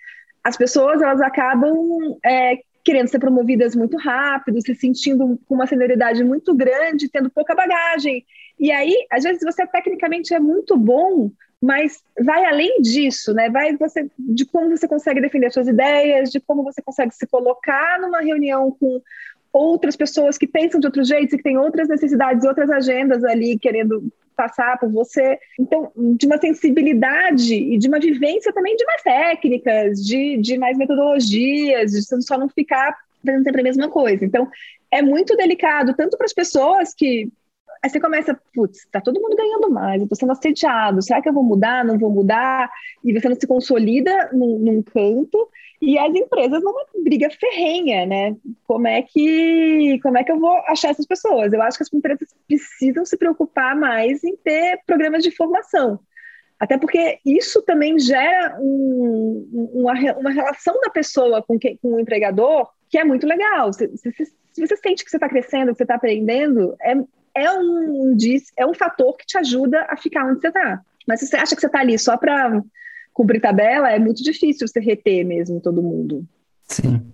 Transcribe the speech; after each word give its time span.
as 0.44 0.56
pessoas 0.56 1.00
elas 1.00 1.22
acabam 1.22 2.18
é, 2.24 2.58
querendo 2.84 3.08
ser 3.08 3.18
promovidas 3.18 3.74
muito 3.74 3.96
rápido, 3.96 4.60
se 4.60 4.74
sentindo 4.74 5.40
com 5.46 5.54
uma 5.54 5.66
senioridade 5.66 6.22
muito 6.22 6.54
grande, 6.54 7.08
tendo 7.08 7.30
pouca 7.30 7.54
bagagem. 7.54 8.24
E 8.60 8.70
aí, 8.70 8.94
às 9.10 9.24
vezes, 9.24 9.42
você 9.42 9.66
tecnicamente 9.66 10.34
é 10.34 10.38
muito 10.38 10.76
bom, 10.76 11.30
mas 11.64 12.02
vai 12.22 12.44
além 12.44 12.82
disso, 12.82 13.32
né? 13.32 13.48
Vai 13.48 13.74
você 13.74 14.06
de 14.18 14.44
como 14.44 14.76
você 14.76 14.86
consegue 14.86 15.18
defender 15.18 15.50
suas 15.50 15.66
ideias, 15.66 16.30
de 16.30 16.38
como 16.38 16.62
você 16.62 16.82
consegue 16.82 17.14
se 17.14 17.26
colocar 17.26 17.98
numa 17.98 18.20
reunião 18.20 18.70
com 18.78 19.00
outras 19.50 19.96
pessoas 19.96 20.36
que 20.36 20.46
pensam 20.46 20.78
de 20.78 20.86
outros 20.86 21.08
jeitos 21.08 21.32
e 21.32 21.36
que 21.38 21.42
têm 21.42 21.56
outras 21.56 21.88
necessidades, 21.88 22.44
outras 22.44 22.68
agendas 22.68 23.24
ali 23.24 23.58
querendo 23.58 24.12
passar 24.36 24.78
por 24.78 24.90
você. 24.90 25.38
Então, 25.58 25.90
de 25.96 26.26
uma 26.26 26.36
sensibilidade 26.36 27.54
e 27.54 27.78
de 27.78 27.88
uma 27.88 27.98
vivência 27.98 28.52
também 28.52 28.76
de 28.76 28.84
mais 28.84 29.02
técnicas, 29.02 30.04
de, 30.04 30.36
de 30.36 30.58
mais 30.58 30.76
metodologias, 30.76 31.92
de 31.92 32.02
só 32.22 32.36
não 32.36 32.48
ficar 32.50 32.94
fazendo 33.24 33.42
sempre 33.42 33.62
a 33.62 33.64
mesma 33.64 33.88
coisa. 33.88 34.22
Então, 34.22 34.50
é 34.90 35.00
muito 35.00 35.34
delicado, 35.34 35.94
tanto 35.94 36.18
para 36.18 36.26
as 36.26 36.34
pessoas 36.34 36.92
que 36.92 37.30
Aí 37.84 37.90
você 37.90 38.00
começa, 38.00 38.40
putz, 38.54 38.86
tá 38.90 38.98
todo 38.98 39.20
mundo 39.20 39.36
ganhando 39.36 39.70
mais, 39.70 40.00
eu 40.00 40.08
tô 40.08 40.14
sendo 40.14 40.32
assediado, 40.32 41.02
será 41.02 41.20
que 41.20 41.28
eu 41.28 41.34
vou 41.34 41.42
mudar, 41.42 41.84
não 41.84 41.98
vou 41.98 42.10
mudar? 42.10 42.70
E 43.04 43.12
você 43.12 43.28
não 43.28 43.36
se 43.38 43.46
consolida 43.46 44.30
num, 44.32 44.58
num 44.58 44.82
canto, 44.82 45.46
e 45.82 45.98
as 45.98 46.14
empresas 46.14 46.62
numa 46.62 46.82
briga 47.04 47.28
ferrenha, 47.28 48.06
né? 48.06 48.36
Como 48.66 48.88
é 48.88 49.02
que 49.02 50.00
como 50.02 50.16
é 50.16 50.24
que 50.24 50.32
eu 50.32 50.40
vou 50.40 50.56
achar 50.66 50.92
essas 50.92 51.04
pessoas? 51.04 51.52
Eu 51.52 51.60
acho 51.60 51.76
que 51.76 51.82
as 51.82 51.92
empresas 51.92 52.26
precisam 52.48 53.04
se 53.04 53.18
preocupar 53.18 53.76
mais 53.76 54.24
em 54.24 54.34
ter 54.34 54.80
programas 54.86 55.22
de 55.22 55.30
formação. 55.30 56.00
Até 56.58 56.78
porque 56.78 57.18
isso 57.22 57.60
também 57.60 57.98
gera 57.98 58.56
um, 58.62 59.70
uma, 59.74 59.92
uma 60.16 60.30
relação 60.30 60.80
da 60.80 60.88
pessoa 60.88 61.42
com, 61.42 61.58
que, 61.58 61.76
com 61.82 61.96
o 61.96 62.00
empregador 62.00 62.66
que 62.88 62.96
é 62.96 63.04
muito 63.04 63.26
legal. 63.26 63.70
Se, 63.74 63.94
se, 63.94 64.10
se 64.54 64.66
você 64.66 64.74
sente 64.78 65.04
que 65.04 65.10
você 65.10 65.18
está 65.18 65.28
crescendo, 65.28 65.72
que 65.72 65.76
você 65.76 65.84
está 65.84 65.96
aprendendo, 65.96 66.74
é, 66.80 66.94
é 67.36 67.50
um, 67.50 68.16
é 68.56 68.66
um 68.66 68.74
fator 68.74 69.16
que 69.16 69.26
te 69.26 69.36
ajuda 69.38 69.86
a 69.88 69.96
ficar 69.96 70.24
onde 70.26 70.40
você 70.40 70.48
está. 70.48 70.80
Mas 71.06 71.20
se 71.20 71.26
você 71.26 71.36
acha 71.36 71.54
que 71.54 71.60
você 71.60 71.66
está 71.66 71.80
ali 71.80 71.98
só 71.98 72.16
para 72.16 72.62
cumprir 73.12 73.40
tabela, 73.40 73.90
é 73.90 73.98
muito 73.98 74.22
difícil 74.22 74.66
você 74.66 74.80
reter 74.80 75.24
mesmo 75.24 75.60
todo 75.60 75.82
mundo. 75.82 76.24
Sim. 76.66 77.04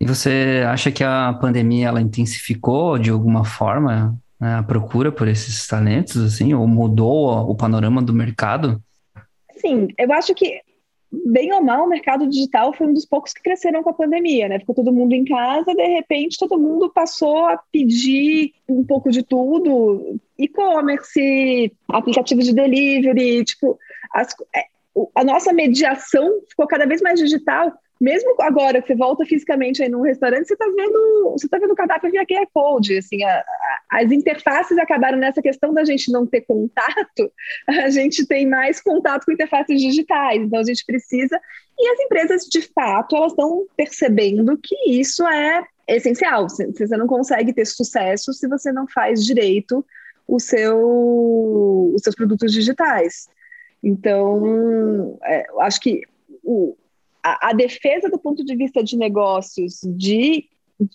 E 0.00 0.06
você 0.06 0.62
acha 0.66 0.92
que 0.92 1.02
a 1.02 1.32
pandemia 1.40 1.88
ela 1.88 2.00
intensificou 2.00 2.98
de 2.98 3.10
alguma 3.10 3.44
forma 3.44 4.16
né, 4.38 4.56
a 4.56 4.62
procura 4.62 5.10
por 5.10 5.26
esses 5.26 5.66
talentos, 5.66 6.16
assim, 6.22 6.52
ou 6.52 6.66
mudou 6.66 7.50
o 7.50 7.54
panorama 7.54 8.02
do 8.02 8.12
mercado? 8.12 8.82
Sim, 9.56 9.88
eu 9.98 10.12
acho 10.12 10.34
que 10.34 10.60
bem 11.10 11.52
ou 11.52 11.62
mal, 11.62 11.84
o 11.84 11.88
mercado 11.88 12.26
digital 12.26 12.72
foi 12.72 12.86
um 12.86 12.92
dos 12.92 13.06
poucos 13.06 13.32
que 13.32 13.42
cresceram 13.42 13.82
com 13.82 13.90
a 13.90 13.94
pandemia, 13.94 14.48
né? 14.48 14.58
Ficou 14.58 14.74
todo 14.74 14.92
mundo 14.92 15.12
em 15.12 15.24
casa, 15.24 15.74
de 15.74 15.86
repente 15.86 16.38
todo 16.38 16.58
mundo 16.58 16.90
passou 16.92 17.46
a 17.46 17.60
pedir 17.72 18.52
um 18.68 18.84
pouco 18.84 19.10
de 19.10 19.22
tudo, 19.22 20.18
e-commerce, 20.38 21.72
aplicativos 21.88 22.44
de 22.44 22.54
delivery, 22.54 23.44
tipo, 23.44 23.78
as, 24.12 24.34
é, 24.54 24.64
a 25.14 25.24
nossa 25.24 25.52
mediação 25.52 26.40
ficou 26.48 26.66
cada 26.66 26.86
vez 26.86 27.00
mais 27.00 27.20
digital 27.20 27.72
mesmo 28.00 28.34
agora 28.40 28.80
que 28.80 28.88
você 28.88 28.94
volta 28.94 29.24
fisicamente 29.24 29.82
aí 29.82 29.88
num 29.88 30.02
restaurante, 30.02 30.46
você 30.46 30.52
está 30.52 30.66
vendo, 30.66 31.30
você 31.32 31.48
tá 31.48 31.58
vendo 31.58 31.72
o 31.72 31.76
cardápio 31.76 32.10
via 32.10 32.26
QR 32.26 32.46
Code, 32.52 32.98
assim, 32.98 33.22
a, 33.22 33.38
a, 33.38 34.02
as 34.02 34.12
interfaces 34.12 34.76
acabaram 34.78 35.16
nessa 35.16 35.40
questão 35.40 35.72
da 35.72 35.84
gente 35.84 36.12
não 36.12 36.26
ter 36.26 36.42
contato, 36.42 37.32
a 37.66 37.88
gente 37.88 38.26
tem 38.26 38.46
mais 38.46 38.80
contato 38.82 39.24
com 39.24 39.32
interfaces 39.32 39.80
digitais, 39.80 40.42
então 40.42 40.60
a 40.60 40.64
gente 40.64 40.84
precisa, 40.84 41.40
e 41.78 41.88
as 41.88 42.00
empresas, 42.00 42.42
de 42.44 42.62
fato, 42.62 43.16
elas 43.16 43.32
estão 43.32 43.66
percebendo 43.76 44.58
que 44.62 44.74
isso 44.90 45.26
é 45.26 45.64
essencial, 45.88 46.48
você 46.48 46.96
não 46.96 47.06
consegue 47.06 47.52
ter 47.52 47.64
sucesso 47.64 48.32
se 48.32 48.48
você 48.48 48.72
não 48.72 48.86
faz 48.88 49.24
direito 49.24 49.84
o 50.26 50.40
seu, 50.40 51.92
os 51.94 52.02
seus 52.02 52.14
produtos 52.14 52.52
digitais. 52.52 53.28
Então, 53.82 55.18
é, 55.22 55.46
acho 55.60 55.80
que 55.80 56.02
o, 56.42 56.76
a, 57.26 57.52
defesa 57.52 58.08
do 58.08 58.18
ponto 58.18 58.44
de 58.44 58.54
vista 58.54 58.82
de 58.82 58.96
negócios 58.96 59.80
de, 59.84 60.44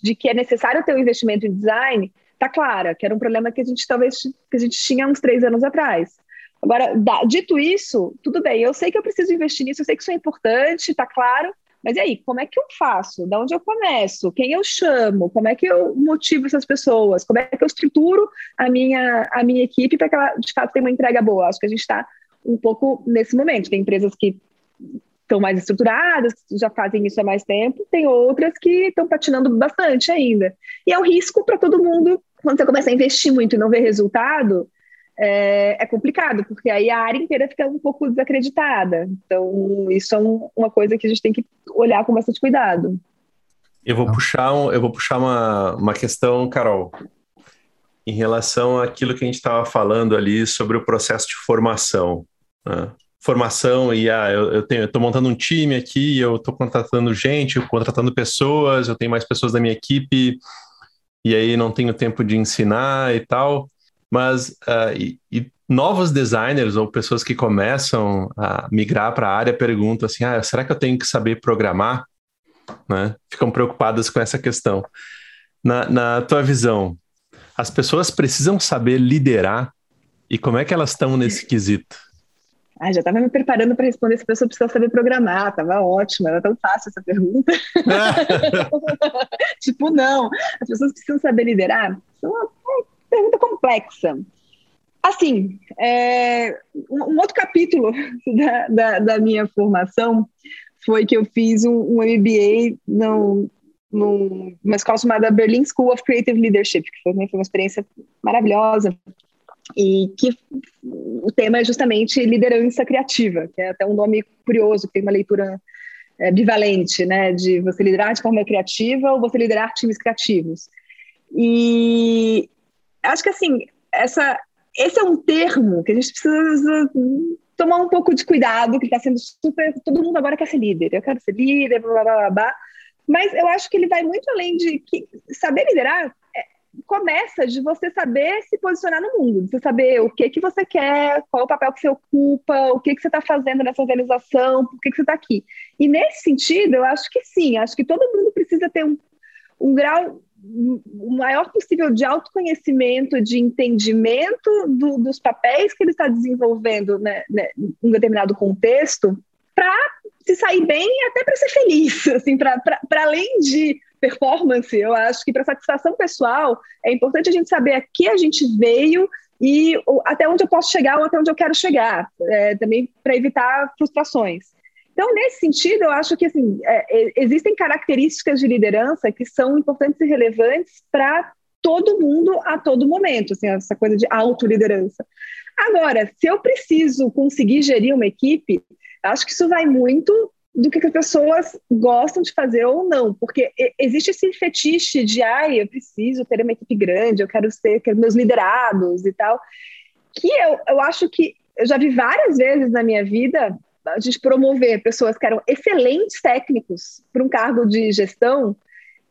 de 0.02 0.14
que 0.14 0.28
é 0.28 0.34
necessário 0.34 0.84
ter 0.84 0.94
um 0.94 0.98
investimento 0.98 1.46
em 1.46 1.52
design 1.52 2.12
está 2.32 2.48
clara, 2.48 2.94
que 2.94 3.06
era 3.06 3.14
um 3.14 3.18
problema 3.18 3.52
que 3.52 3.60
a 3.60 3.64
gente 3.64 3.86
talvez 3.86 4.20
que 4.22 4.56
a 4.56 4.58
gente 4.58 4.76
tinha 4.76 5.06
uns 5.06 5.20
três 5.20 5.44
anos 5.44 5.62
atrás. 5.62 6.16
Agora, 6.60 6.94
dito 7.26 7.58
isso, 7.58 8.14
tudo 8.22 8.40
bem, 8.40 8.62
eu 8.62 8.72
sei 8.72 8.90
que 8.90 8.98
eu 8.98 9.02
preciso 9.02 9.32
investir 9.32 9.66
nisso, 9.66 9.82
eu 9.82 9.84
sei 9.84 9.96
que 9.96 10.02
isso 10.02 10.10
é 10.10 10.14
importante, 10.14 10.90
está 10.90 11.06
claro, 11.06 11.52
mas 11.82 11.96
e 11.96 12.00
aí, 12.00 12.22
como 12.24 12.40
é 12.40 12.46
que 12.46 12.58
eu 12.58 12.64
faço? 12.78 13.26
Da 13.26 13.40
onde 13.40 13.52
eu 13.52 13.58
começo? 13.58 14.30
Quem 14.30 14.52
eu 14.52 14.62
chamo? 14.62 15.28
Como 15.30 15.48
é 15.48 15.54
que 15.56 15.66
eu 15.66 15.94
motivo 15.96 16.46
essas 16.46 16.64
pessoas? 16.64 17.24
Como 17.24 17.40
é 17.40 17.44
que 17.44 17.62
eu 17.62 17.66
estruturo 17.66 18.30
a 18.56 18.70
minha, 18.70 19.28
a 19.32 19.42
minha 19.42 19.64
equipe 19.64 19.96
para 19.96 20.08
que 20.08 20.14
ela, 20.14 20.34
de 20.36 20.52
fato, 20.52 20.72
tenha 20.72 20.84
uma 20.84 20.90
entrega 20.90 21.20
boa? 21.20 21.48
Acho 21.48 21.58
que 21.58 21.66
a 21.66 21.68
gente 21.68 21.80
está 21.80 22.06
um 22.46 22.56
pouco 22.56 23.02
nesse 23.04 23.36
momento. 23.36 23.68
Tem 23.68 23.80
empresas 23.80 24.14
que 24.14 24.36
estão 25.32 25.40
mais 25.40 25.58
estruturadas, 25.58 26.34
já 26.52 26.68
fazem 26.68 27.06
isso 27.06 27.20
há 27.20 27.24
mais 27.24 27.42
tempo, 27.42 27.86
tem 27.90 28.06
outras 28.06 28.52
que 28.60 28.88
estão 28.88 29.08
patinando 29.08 29.56
bastante 29.56 30.12
ainda. 30.12 30.54
E 30.86 30.92
é 30.92 30.98
um 30.98 31.04
risco 31.04 31.44
para 31.44 31.56
todo 31.56 31.82
mundo, 31.82 32.22
quando 32.42 32.58
você 32.58 32.66
começa 32.66 32.90
a 32.90 32.92
investir 32.92 33.32
muito 33.32 33.56
e 33.56 33.58
não 33.58 33.70
ver 33.70 33.80
resultado, 33.80 34.68
é, 35.18 35.82
é, 35.82 35.86
complicado, 35.86 36.44
porque 36.44 36.70
aí 36.70 36.90
a 36.90 36.98
área 36.98 37.18
inteira 37.18 37.48
fica 37.48 37.66
um 37.66 37.78
pouco 37.78 38.08
desacreditada. 38.08 39.08
Então, 39.24 39.86
isso 39.90 40.14
é 40.14 40.18
um, 40.18 40.50
uma 40.54 40.70
coisa 40.70 40.98
que 40.98 41.06
a 41.06 41.10
gente 41.10 41.22
tem 41.22 41.32
que 41.32 41.44
olhar 41.74 42.04
com 42.04 42.12
bastante 42.12 42.40
cuidado. 42.40 42.98
Eu 43.84 43.96
vou 43.96 44.06
puxar, 44.06 44.52
um, 44.52 44.70
eu 44.70 44.80
vou 44.80 44.92
puxar 44.92 45.18
uma, 45.18 45.74
uma 45.76 45.94
questão, 45.94 46.48
Carol, 46.48 46.92
em 48.06 48.12
relação 48.12 48.80
àquilo 48.80 49.14
que 49.14 49.24
a 49.24 49.26
gente 49.26 49.36
estava 49.36 49.64
falando 49.64 50.16
ali 50.16 50.46
sobre 50.46 50.76
o 50.76 50.84
processo 50.84 51.26
de 51.28 51.34
formação. 51.34 52.24
Né? 52.66 52.90
Formação 53.22 53.94
e 53.94 54.10
ah, 54.10 54.30
eu, 54.30 54.52
eu 54.52 54.62
tenho, 54.66 54.88
montando 54.98 55.28
um 55.28 55.34
time 55.34 55.76
aqui, 55.76 56.18
eu 56.18 56.36
estou 56.36 56.54
contratando 56.54 57.14
gente, 57.14 57.60
contratando 57.68 58.12
pessoas, 58.12 58.88
eu 58.88 58.96
tenho 58.96 59.10
mais 59.10 59.24
pessoas 59.24 59.52
da 59.52 59.60
minha 59.60 59.72
equipe. 59.72 60.38
e 61.24 61.34
aí 61.34 61.56
não 61.56 61.70
tenho 61.72 61.94
tempo 61.94 62.24
de 62.24 62.36
ensinar 62.36 63.14
e 63.14 63.20
tal. 63.20 63.70
Mas 64.10 64.50
uh, 64.68 64.92
e, 64.96 65.18
e 65.30 65.50
novos 65.68 66.10
designers 66.10 66.76
ou 66.76 66.90
pessoas 66.90 67.24
que 67.24 67.34
começam 67.34 68.28
a 68.36 68.68
migrar 68.70 69.14
para 69.14 69.28
a 69.28 69.36
área 69.36 69.56
perguntam 69.56 70.06
assim: 70.06 70.24
ah, 70.24 70.42
será 70.42 70.64
que 70.64 70.72
eu 70.72 70.78
tenho 70.78 70.98
que 70.98 71.06
saber 71.06 71.40
programar? 71.40 72.04
Né? 72.88 73.14
Ficam 73.30 73.50
preocupadas 73.50 74.10
com 74.10 74.20
essa 74.20 74.38
questão. 74.38 74.84
Na, 75.64 75.88
na 75.88 76.22
tua 76.22 76.42
visão, 76.42 76.98
as 77.56 77.70
pessoas 77.70 78.10
precisam 78.10 78.58
saber 78.58 78.98
liderar 78.98 79.72
e 80.28 80.36
como 80.38 80.58
é 80.58 80.64
que 80.64 80.74
elas 80.74 80.90
estão 80.90 81.16
nesse 81.16 81.46
quesito? 81.46 81.96
Ah, 82.84 82.92
já 82.92 82.98
estava 82.98 83.20
me 83.20 83.28
preparando 83.28 83.76
para 83.76 83.86
responder 83.86 84.16
se 84.16 84.24
a 84.24 84.26
pessoa 84.26 84.48
precisa 84.48 84.68
saber 84.68 84.90
programar, 84.90 85.50
estava 85.50 85.80
ótimo, 85.80 86.26
era 86.26 86.42
tão 86.42 86.56
fácil 86.56 86.88
essa 86.88 87.00
pergunta. 87.00 87.52
tipo, 89.62 89.88
não, 89.88 90.28
as 90.60 90.66
pessoas 90.66 90.92
precisam 90.92 91.20
saber 91.20 91.44
liderar? 91.44 91.96
Isso 92.12 92.26
é 92.26 92.28
uma 92.28 92.50
pergunta 93.08 93.38
complexa. 93.38 94.18
Assim, 95.00 95.60
é, 95.78 96.58
um, 96.90 97.04
um, 97.04 97.20
outro 97.20 97.34
capítulo 97.34 97.92
da, 98.36 98.66
da, 98.66 98.98
da, 98.98 99.18
minha 99.20 99.46
formação 99.46 100.28
foi 100.84 101.06
que 101.06 101.16
eu 101.16 101.24
fiz 101.24 101.64
um, 101.64 102.00
um 102.00 102.02
MBA 102.02 102.76
no, 102.88 103.48
numa 103.92 104.74
escola 104.74 104.98
chamada 104.98 105.30
Berlin 105.30 105.62
School 105.64 105.92
of 105.92 106.02
Creative 106.02 106.40
Leadership, 106.40 106.82
que 106.82 107.02
foi, 107.04 107.12
foi 107.14 107.28
uma 107.32 107.42
experiência 107.42 107.86
maravilhosa 108.24 108.92
e 109.76 110.12
que 110.18 110.30
o 110.82 111.30
tema 111.30 111.58
é 111.58 111.64
justamente 111.64 112.24
liderança 112.24 112.84
criativa, 112.84 113.48
que 113.54 113.60
é 113.60 113.70
até 113.70 113.86
um 113.86 113.94
nome 113.94 114.24
curioso, 114.44 114.86
que 114.86 114.94
tem 114.94 115.02
uma 115.02 115.12
leitura 115.12 115.60
é, 116.18 116.30
bivalente, 116.30 117.06
né, 117.06 117.32
de 117.32 117.60
você 117.60 117.82
liderar 117.82 118.12
de 118.12 118.22
forma 118.22 118.44
criativa 118.44 119.12
ou 119.12 119.20
você 119.20 119.38
liderar 119.38 119.72
times 119.72 119.96
criativos. 119.96 120.68
E 121.34 122.48
acho 123.02 123.22
que 123.22 123.30
assim, 123.30 123.66
essa, 123.92 124.38
esse 124.76 124.98
é 124.98 125.02
um 125.02 125.16
termo 125.16 125.82
que 125.82 125.92
a 125.92 125.94
gente 125.94 126.12
precisa 126.12 126.90
tomar 127.56 127.78
um 127.78 127.88
pouco 127.88 128.14
de 128.14 128.24
cuidado, 128.26 128.78
que 128.78 128.86
está 128.86 128.98
sendo 128.98 129.18
super. 129.18 129.72
Todo 129.84 130.02
mundo 130.02 130.16
agora 130.16 130.36
quer 130.36 130.46
ser 130.46 130.58
líder, 130.58 130.92
eu 130.92 131.02
quero 131.02 131.20
ser 131.20 131.34
líder, 131.34 131.80
blá 131.80 132.02
blá 132.02 132.16
blá 132.16 132.30
blá. 132.30 132.54
Mas 133.06 133.32
eu 133.34 133.46
acho 133.48 133.68
que 133.70 133.76
ele 133.76 133.88
vai 133.88 134.02
muito 134.02 134.28
além 134.30 134.56
de 134.56 134.78
que 134.78 135.06
saber 135.32 135.64
liderar 135.66 136.14
começa 136.86 137.46
de 137.46 137.60
você 137.60 137.90
saber 137.90 138.42
se 138.42 138.58
posicionar 138.58 139.00
no 139.00 139.18
mundo, 139.18 139.42
de 139.42 139.50
você 139.50 139.58
saber 139.58 140.00
o 140.00 140.10
que 140.10 140.30
que 140.30 140.40
você 140.40 140.64
quer, 140.64 141.22
qual 141.30 141.44
o 141.44 141.46
papel 141.46 141.72
que 141.72 141.80
você 141.80 141.88
ocupa, 141.88 142.72
o 142.72 142.80
que 142.80 142.94
que 142.94 143.02
você 143.02 143.08
está 143.08 143.20
fazendo 143.20 143.62
nessa 143.62 143.82
organização, 143.82 144.66
por 144.66 144.80
que 144.80 144.90
que 144.90 144.96
você 144.96 145.02
está 145.02 145.12
aqui. 145.12 145.44
E 145.78 145.88
nesse 145.88 146.22
sentido, 146.22 146.76
eu 146.76 146.84
acho 146.84 147.08
que 147.10 147.20
sim, 147.24 147.56
acho 147.58 147.76
que 147.76 147.84
todo 147.84 148.10
mundo 148.16 148.32
precisa 148.32 148.70
ter 148.70 148.84
um, 148.84 148.96
um 149.60 149.74
grau 149.74 150.20
o 150.44 151.16
maior 151.16 151.52
possível 151.52 151.90
de 151.90 152.04
autoconhecimento, 152.04 153.22
de 153.22 153.38
entendimento 153.38 154.66
do, 154.68 154.98
dos 154.98 155.20
papéis 155.20 155.72
que 155.72 155.84
ele 155.84 155.92
está 155.92 156.08
desenvolvendo 156.08 156.98
né, 156.98 157.22
né, 157.30 157.50
em 157.56 157.72
um 157.82 157.90
determinado 157.90 158.34
contexto, 158.34 159.16
para 159.54 159.72
se 160.26 160.34
sair 160.34 160.66
bem 160.66 160.84
e 160.84 161.08
até 161.10 161.24
para 161.24 161.36
ser 161.36 161.48
feliz, 161.48 162.06
assim, 162.08 162.36
para 162.36 162.60
além 162.96 163.38
de 163.38 163.80
performance, 164.02 164.76
eu 164.76 164.92
acho 164.92 165.24
que 165.24 165.32
para 165.32 165.44
satisfação 165.44 165.96
pessoal 165.96 166.60
é 166.84 166.92
importante 166.92 167.28
a 167.28 167.32
gente 167.32 167.48
saber 167.48 167.74
a 167.74 167.80
que 167.80 168.08
a 168.08 168.16
gente 168.16 168.44
veio 168.58 169.08
e 169.40 169.80
até 170.04 170.28
onde 170.28 170.42
eu 170.42 170.48
posso 170.48 170.72
chegar 170.72 170.98
ou 170.98 171.04
até 171.04 171.18
onde 171.18 171.30
eu 171.30 171.34
quero 171.34 171.54
chegar, 171.54 172.08
é, 172.20 172.56
também 172.56 172.90
para 173.02 173.16
evitar 173.16 173.72
frustrações. 173.78 174.46
Então, 174.92 175.14
nesse 175.14 175.38
sentido, 175.38 175.84
eu 175.84 175.90
acho 175.90 176.16
que 176.16 176.26
assim, 176.26 176.58
é, 176.64 177.12
existem 177.16 177.54
características 177.54 178.40
de 178.40 178.48
liderança 178.48 179.12
que 179.12 179.24
são 179.24 179.56
importantes 179.56 180.00
e 180.00 180.04
relevantes 180.04 180.82
para 180.90 181.32
todo 181.62 182.00
mundo 182.00 182.38
a 182.44 182.58
todo 182.58 182.88
momento, 182.88 183.34
assim, 183.34 183.48
essa 183.48 183.76
coisa 183.76 183.96
de 183.96 184.06
autoliderança. 184.10 185.06
Agora, 185.56 186.10
se 186.18 186.26
eu 186.26 186.40
preciso 186.40 187.08
conseguir 187.10 187.62
gerir 187.62 187.94
uma 187.94 188.06
equipe, 188.06 188.60
acho 189.04 189.24
que 189.24 189.32
isso 189.32 189.48
vai 189.48 189.64
muito 189.64 190.12
do 190.54 190.70
que 190.70 190.84
as 190.84 190.92
pessoas 190.92 191.58
gostam 191.70 192.22
de 192.22 192.32
fazer 192.32 192.66
ou 192.66 192.86
não, 192.86 193.14
porque 193.14 193.50
existe 193.78 194.10
esse 194.10 194.32
fetiche 194.34 195.04
de, 195.04 195.22
ai, 195.22 195.60
eu 195.60 195.66
preciso 195.66 196.24
ter 196.26 196.42
uma 196.42 196.52
equipe 196.52 196.74
grande, 196.74 197.22
eu 197.22 197.28
quero 197.28 197.50
ser 197.50 197.80
quero 197.80 197.96
meus 197.96 198.14
liderados 198.14 199.06
e 199.06 199.12
tal, 199.12 199.40
que 200.14 200.28
eu, 200.28 200.58
eu 200.68 200.80
acho 200.80 201.08
que 201.08 201.34
eu 201.56 201.66
já 201.66 201.78
vi 201.78 201.90
várias 201.90 202.36
vezes 202.36 202.70
na 202.70 202.82
minha 202.82 203.04
vida 203.04 203.58
a 203.86 203.98
gente 203.98 204.20
promover 204.20 204.82
pessoas 204.82 205.18
que 205.18 205.26
eram 205.26 205.42
excelentes 205.46 206.20
técnicos 206.20 207.02
para 207.12 207.24
um 207.24 207.28
cargo 207.28 207.66
de 207.66 207.90
gestão 207.90 208.54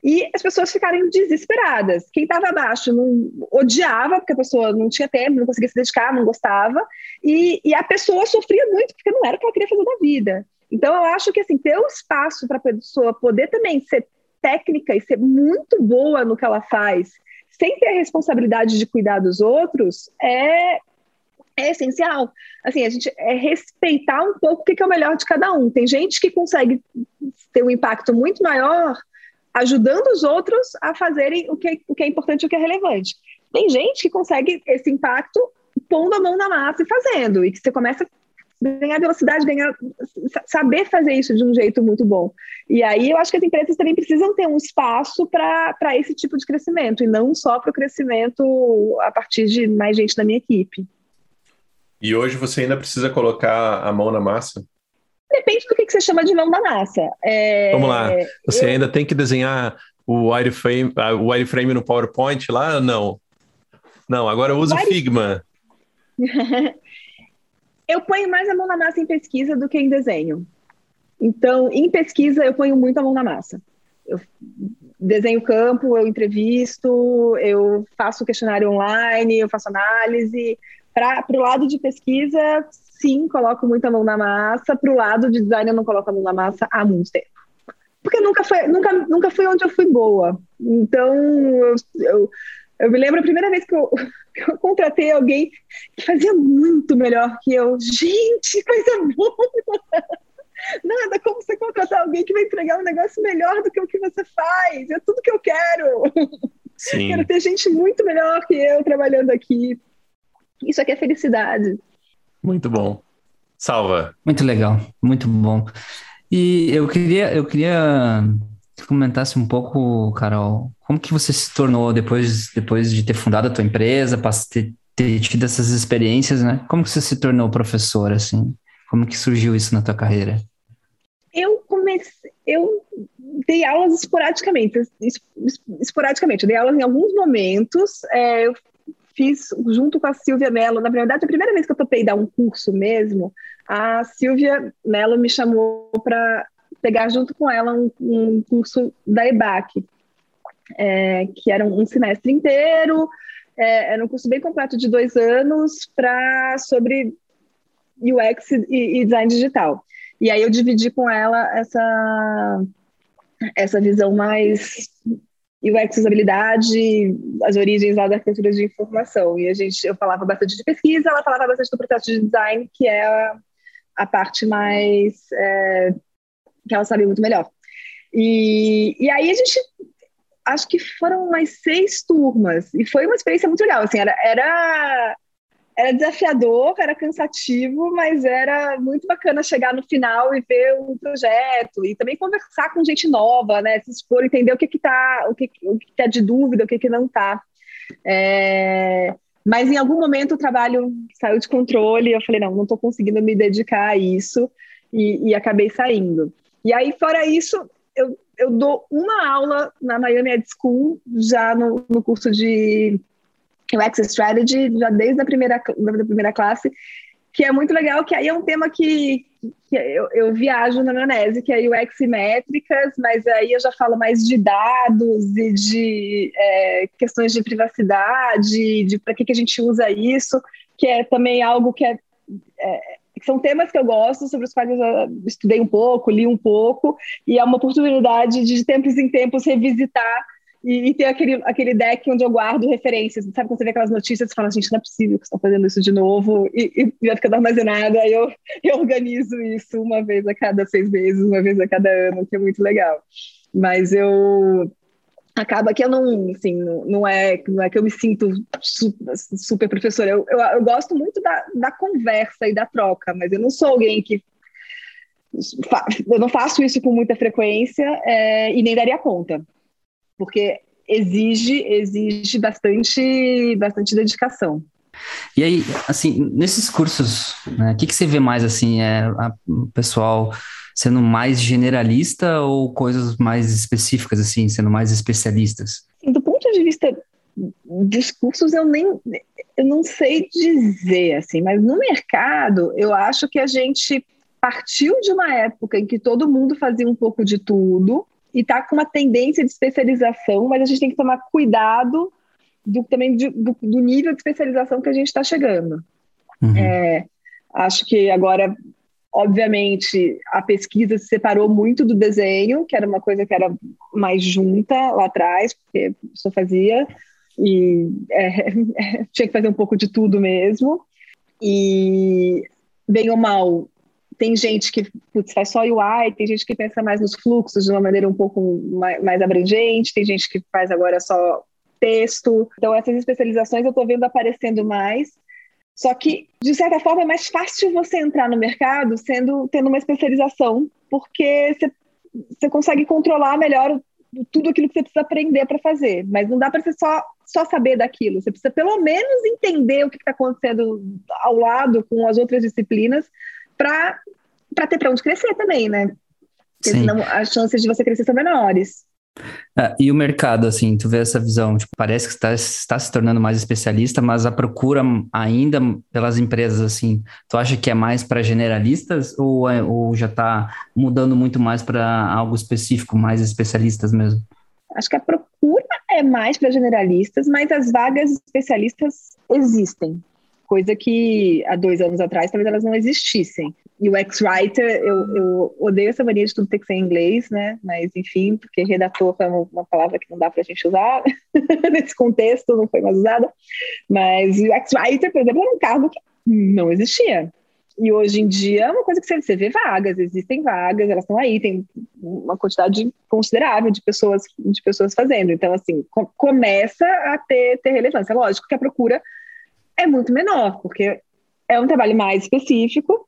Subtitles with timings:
[0.04, 2.10] e as pessoas ficarem desesperadas.
[2.12, 6.14] Quem estava abaixo não odiava, porque a pessoa não tinha tempo, não conseguia se dedicar,
[6.14, 6.86] não gostava,
[7.24, 9.98] e, e a pessoa sofria muito, porque não era o que ela queria fazer da
[10.02, 10.46] vida.
[10.72, 14.08] Então, eu acho que assim, ter o um espaço para a pessoa poder também ser
[14.42, 17.12] técnica e ser muito boa no que ela faz,
[17.60, 20.78] sem ter a responsabilidade de cuidar dos outros, é,
[21.58, 22.32] é essencial.
[22.64, 25.70] Assim, a gente é respeitar um pouco o que é o melhor de cada um.
[25.70, 26.82] Tem gente que consegue
[27.54, 28.98] ter um impacto muito maior
[29.54, 32.56] ajudando os outros a fazerem o que, é, o que é importante e o que
[32.56, 33.16] é relevante.
[33.54, 35.40] Tem gente que consegue esse impacto
[35.90, 38.08] pondo a mão na massa e fazendo, e que você começa
[38.62, 39.74] ganhar velocidade, ganhar,
[40.45, 42.32] saber fazer isso de um jeito muito bom.
[42.69, 46.38] E aí eu acho que as empresas também precisam ter um espaço para esse tipo
[46.38, 50.38] de crescimento, e não só para o crescimento a partir de mais gente na minha
[50.38, 50.86] equipe.
[52.00, 54.63] E hoje você ainda precisa colocar a mão na massa?
[55.30, 57.10] Depende do que, você chama de mão na massa.
[57.24, 58.10] É, Vamos lá.
[58.45, 58.69] Você eu...
[58.69, 62.80] ainda tem que desenhar o wireframe, o wireframe no PowerPoint lá?
[62.82, 63.19] Não.
[64.10, 64.88] Não, agora eu uso Wire...
[64.88, 65.45] Figma.
[67.92, 70.46] eu ponho mais a mão na massa em pesquisa do que em desenho.
[71.20, 73.62] Então, em pesquisa, eu ponho muito a mão na massa.
[74.08, 74.20] Eu
[75.00, 80.58] desenho campo, eu entrevisto, eu faço questionário online, eu faço análise,
[80.94, 84.76] para o lado de pesquisa, sim, coloco muita mão na massa.
[84.76, 87.28] Para o lado de design, eu não coloco a mão na massa há muito tempo.
[88.04, 90.40] Porque nunca foi, nunca, nunca foi onde eu fui boa.
[90.60, 92.30] Então, eu, eu,
[92.80, 93.90] eu me lembro a primeira vez que eu,
[94.36, 95.52] eu contratei alguém
[95.96, 97.78] que fazia muito melhor que eu.
[97.80, 99.36] Gente, coisa boa!
[100.84, 104.00] Nada como você contratar alguém que vai entregar um negócio melhor do que o que
[104.00, 104.89] você faz.
[104.89, 106.04] É tudo que eu quero.
[106.78, 107.10] Sim.
[107.10, 109.80] Quero ter gente muito melhor que eu trabalhando aqui.
[110.63, 111.78] Isso aqui é felicidade.
[112.44, 113.02] Muito bom.
[113.58, 114.15] Salva.
[114.26, 115.65] Muito legal, muito bom.
[116.32, 118.24] E eu queria, eu queria
[118.82, 123.48] que comentasse um pouco, Carol, como que você se tornou depois, depois de ter fundado
[123.48, 126.65] a tua empresa, ter, ter tido essas experiências, né?
[126.67, 128.54] Como que você se tornou professora, assim?
[128.89, 130.38] Como que surgiu isso na tua carreira?
[131.34, 132.84] Eu comecei, eu
[133.48, 134.82] dei aulas esporadicamente,
[135.80, 138.54] esporadicamente, eu dei aulas em alguns momentos, é, eu
[139.15, 140.82] fiz junto com a Silvia Mello.
[140.82, 143.34] Na verdade, a primeira vez que eu topei dar um curso mesmo,
[143.67, 146.46] a Silvia Mello me chamou para
[146.82, 149.84] pegar junto com ela um, um, curso da EBAC.
[150.78, 153.10] é, que era um semestre inteiro,
[153.58, 157.13] é, era um curso bem completo de dois anos para sobre
[158.02, 159.84] UX e, e, design digital.
[160.20, 162.63] E aí eu dividi com ela essa
[163.56, 164.88] essa visão mais
[165.63, 169.38] UX usabilidade, as origens lá da arquitetura de informação.
[169.38, 172.70] E a gente, eu falava bastante de pesquisa, ela falava bastante do processo de design,
[172.74, 173.38] que é a,
[173.98, 175.94] a parte mais é,
[176.72, 177.50] que ela sabe muito melhor.
[178.14, 179.60] E, e aí a gente
[180.46, 183.84] acho que foram mais seis turmas e foi uma experiência muito legal.
[183.84, 185.16] Assim, era, era
[185.78, 191.86] era desafiador, era cansativo, mas era muito bacana chegar no final e ver o projeto
[191.86, 193.80] e também conversar com gente nova, né?
[193.80, 196.68] Se expor, entender o que que tá, o que o que tá de dúvida, o
[196.68, 197.42] que que não tá.
[198.06, 199.16] É...
[199.46, 203.22] Mas em algum momento o trabalho saiu de controle, eu falei não, não estou conseguindo
[203.22, 204.52] me dedicar a isso
[204.94, 206.32] e, e acabei saindo.
[206.63, 211.86] E aí fora isso, eu, eu dou uma aula na Miami Ed School já no,
[211.89, 213.00] no curso de
[213.74, 216.71] UX Strategy já desde a primeira, da primeira classe,
[217.34, 219.26] que é muito legal, que aí é um tema que,
[219.69, 223.71] que eu, eu, viajo na maionese, que é UX e métricas, mas aí eu já
[223.71, 229.36] falo mais de dados e de é, questões de privacidade, de para que, que a
[229.36, 230.41] gente usa isso,
[230.78, 231.97] que é também algo que é,
[232.60, 234.78] é são temas que eu gosto, sobre os quais eu
[235.26, 239.46] estudei um pouco, li um pouco, e é uma oportunidade de, de tempos em tempos,
[239.46, 240.26] revisitar
[240.64, 243.26] e, e, ter aquele, aquele deck onde eu guardo referências.
[243.26, 245.66] Sabe quando você vê aquelas notícias e fala, gente, não é possível que estão fazendo
[245.66, 247.98] isso de novo, e, e vai ficando armazenado.
[248.00, 248.32] Aí eu,
[248.64, 252.36] eu organizo isso uma vez a cada seis meses, uma vez a cada ano, que
[252.36, 253.02] é muito legal.
[253.54, 254.72] Mas eu
[255.36, 258.30] acaba que eu não, assim, não, é, não é que eu me sinto
[258.62, 260.12] super, super professora.
[260.12, 263.70] Eu, eu, eu, gosto muito da, da conversa e da troca, mas eu não sou
[263.70, 264.24] alguém que
[266.12, 269.41] eu não faço isso com muita frequência é, e nem daria conta
[270.22, 274.63] porque exige exige bastante bastante dedicação.
[275.36, 279.04] E aí, assim, nesses cursos, né, o que, que você vê mais assim, é
[279.48, 280.32] o pessoal
[280.76, 285.84] sendo mais generalista ou coisas mais específicas assim, sendo mais especialistas?
[286.04, 286.96] Do ponto de vista
[287.66, 289.00] dos cursos, eu nem
[289.58, 294.06] eu não sei dizer assim, mas no mercado eu acho que a gente
[294.40, 298.62] partiu de uma época em que todo mundo fazia um pouco de tudo e está
[298.62, 302.12] com uma tendência de especialização, mas a gente tem que tomar cuidado
[302.65, 305.84] do, também de, do, do, nível de especialização que a gente está chegando.
[306.41, 306.56] Uhum.
[306.56, 307.06] É,
[307.54, 308.56] acho que agora,
[309.13, 313.54] obviamente, a pesquisa se separou muito do desenho, que era uma coisa que era
[313.93, 316.88] mais junta lá atrás, porque só fazia,
[317.38, 320.82] e é, tinha que fazer um pouco de tudo mesmo.
[321.41, 322.43] E,
[322.88, 323.67] bem ou mal,
[324.17, 327.71] tem gente que putz, faz só UI, tem gente que pensa mais nos fluxos de
[327.71, 331.43] uma maneira um pouco mais, mais abrangente, tem gente que faz agora só
[331.82, 332.50] texto.
[332.58, 335.10] Então, essas especializações eu estou vendo aparecendo mais.
[335.76, 339.80] Só que, de certa forma, é mais fácil você entrar no mercado sendo tendo uma
[339.80, 341.72] especialização, porque você,
[342.30, 343.82] você consegue controlar melhor
[344.30, 346.06] tudo aquilo que você precisa aprender para fazer.
[346.08, 348.22] Mas não dá para você só, só saber daquilo.
[348.22, 350.84] Você precisa, pelo menos, entender o que está acontecendo
[351.22, 353.10] ao lado com as outras disciplinas
[353.58, 354.00] para
[354.70, 355.96] ter para onde crescer também, né?
[356.58, 356.82] Porque Sim.
[356.82, 358.86] senão as chances de você crescer são menores.
[359.58, 362.91] É, e o mercado, assim, tu vê essa visão, tipo, parece que está, está se
[362.91, 365.60] tornando mais especialista, mas a procura ainda
[365.91, 370.50] pelas empresas, assim, tu acha que é mais para generalistas ou, é, ou já está
[370.76, 374.21] mudando muito mais para algo específico, mais especialistas mesmo?
[374.76, 380.02] Acho que a procura é mais para generalistas, mas as vagas especialistas existem
[380.52, 383.56] coisa que há dois anos atrás talvez elas não existissem.
[383.82, 387.32] E o ex-writer, eu, eu odeio essa mania de tudo ter que ser em inglês,
[387.32, 387.58] né?
[387.63, 391.02] Mas, enfim, porque redator é uma, palavra que não dá para a gente usar
[391.72, 393.34] nesse contexto, não foi mais usada.
[393.89, 397.34] Mas o ex-writer, por exemplo, era um cargo que não existia.
[397.80, 401.04] E hoje em dia é uma coisa que você, você vê vagas, existem vagas, elas
[401.04, 401.65] estão aí, tem
[402.00, 405.32] uma quantidade considerável de pessoas, de pessoas fazendo.
[405.32, 408.13] Então, assim, com, começa a ter, ter relevância.
[408.13, 409.02] Lógico que a procura
[409.76, 411.02] é muito menor, porque
[411.50, 413.08] é um trabalho mais específico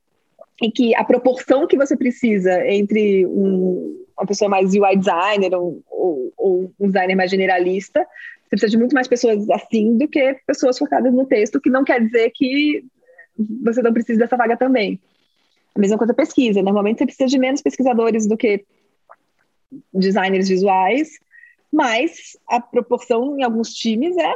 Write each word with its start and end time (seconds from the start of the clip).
em 0.62 0.70
que 0.70 0.94
a 0.94 1.04
proporção 1.04 1.66
que 1.66 1.76
você 1.76 1.96
precisa 1.96 2.66
entre 2.66 3.26
um, 3.26 4.04
uma 4.16 4.26
pessoa 4.26 4.48
mais 4.48 4.72
UI 4.74 4.96
designer 4.96 5.54
ou, 5.54 5.82
ou, 5.90 6.32
ou, 6.36 6.72
um 6.78 6.86
designer 6.86 7.16
mais 7.16 7.30
generalista, 7.30 8.06
você 8.42 8.50
precisa 8.50 8.70
de 8.70 8.78
muito 8.78 8.94
mais 8.94 9.08
pessoas 9.08 9.48
assim 9.50 9.96
do 9.98 10.06
que 10.06 10.36
pessoas 10.46 10.78
focadas 10.78 11.12
no 11.12 11.26
texto, 11.26 11.60
que 11.60 11.70
não 11.70 11.84
quer 11.84 12.00
dizer 12.00 12.30
que 12.30 12.84
você 13.62 13.82
não 13.82 13.92
precisa 13.92 14.20
dessa 14.20 14.36
vaga 14.36 14.56
também. 14.56 15.00
A 15.74 15.80
mesma 15.80 15.98
coisa 15.98 16.14
pesquisa. 16.14 16.62
Normalmente 16.62 16.98
você 16.98 17.06
precisa 17.06 17.26
de 17.26 17.38
menos 17.38 17.60
pesquisadores 17.60 18.26
do 18.26 18.36
que 18.36 18.64
designers 19.92 20.48
visuais, 20.48 21.18
mas 21.72 22.36
a 22.48 22.60
proporção 22.60 23.36
em 23.36 23.42
alguns 23.42 23.74
times 23.74 24.16
é 24.16 24.34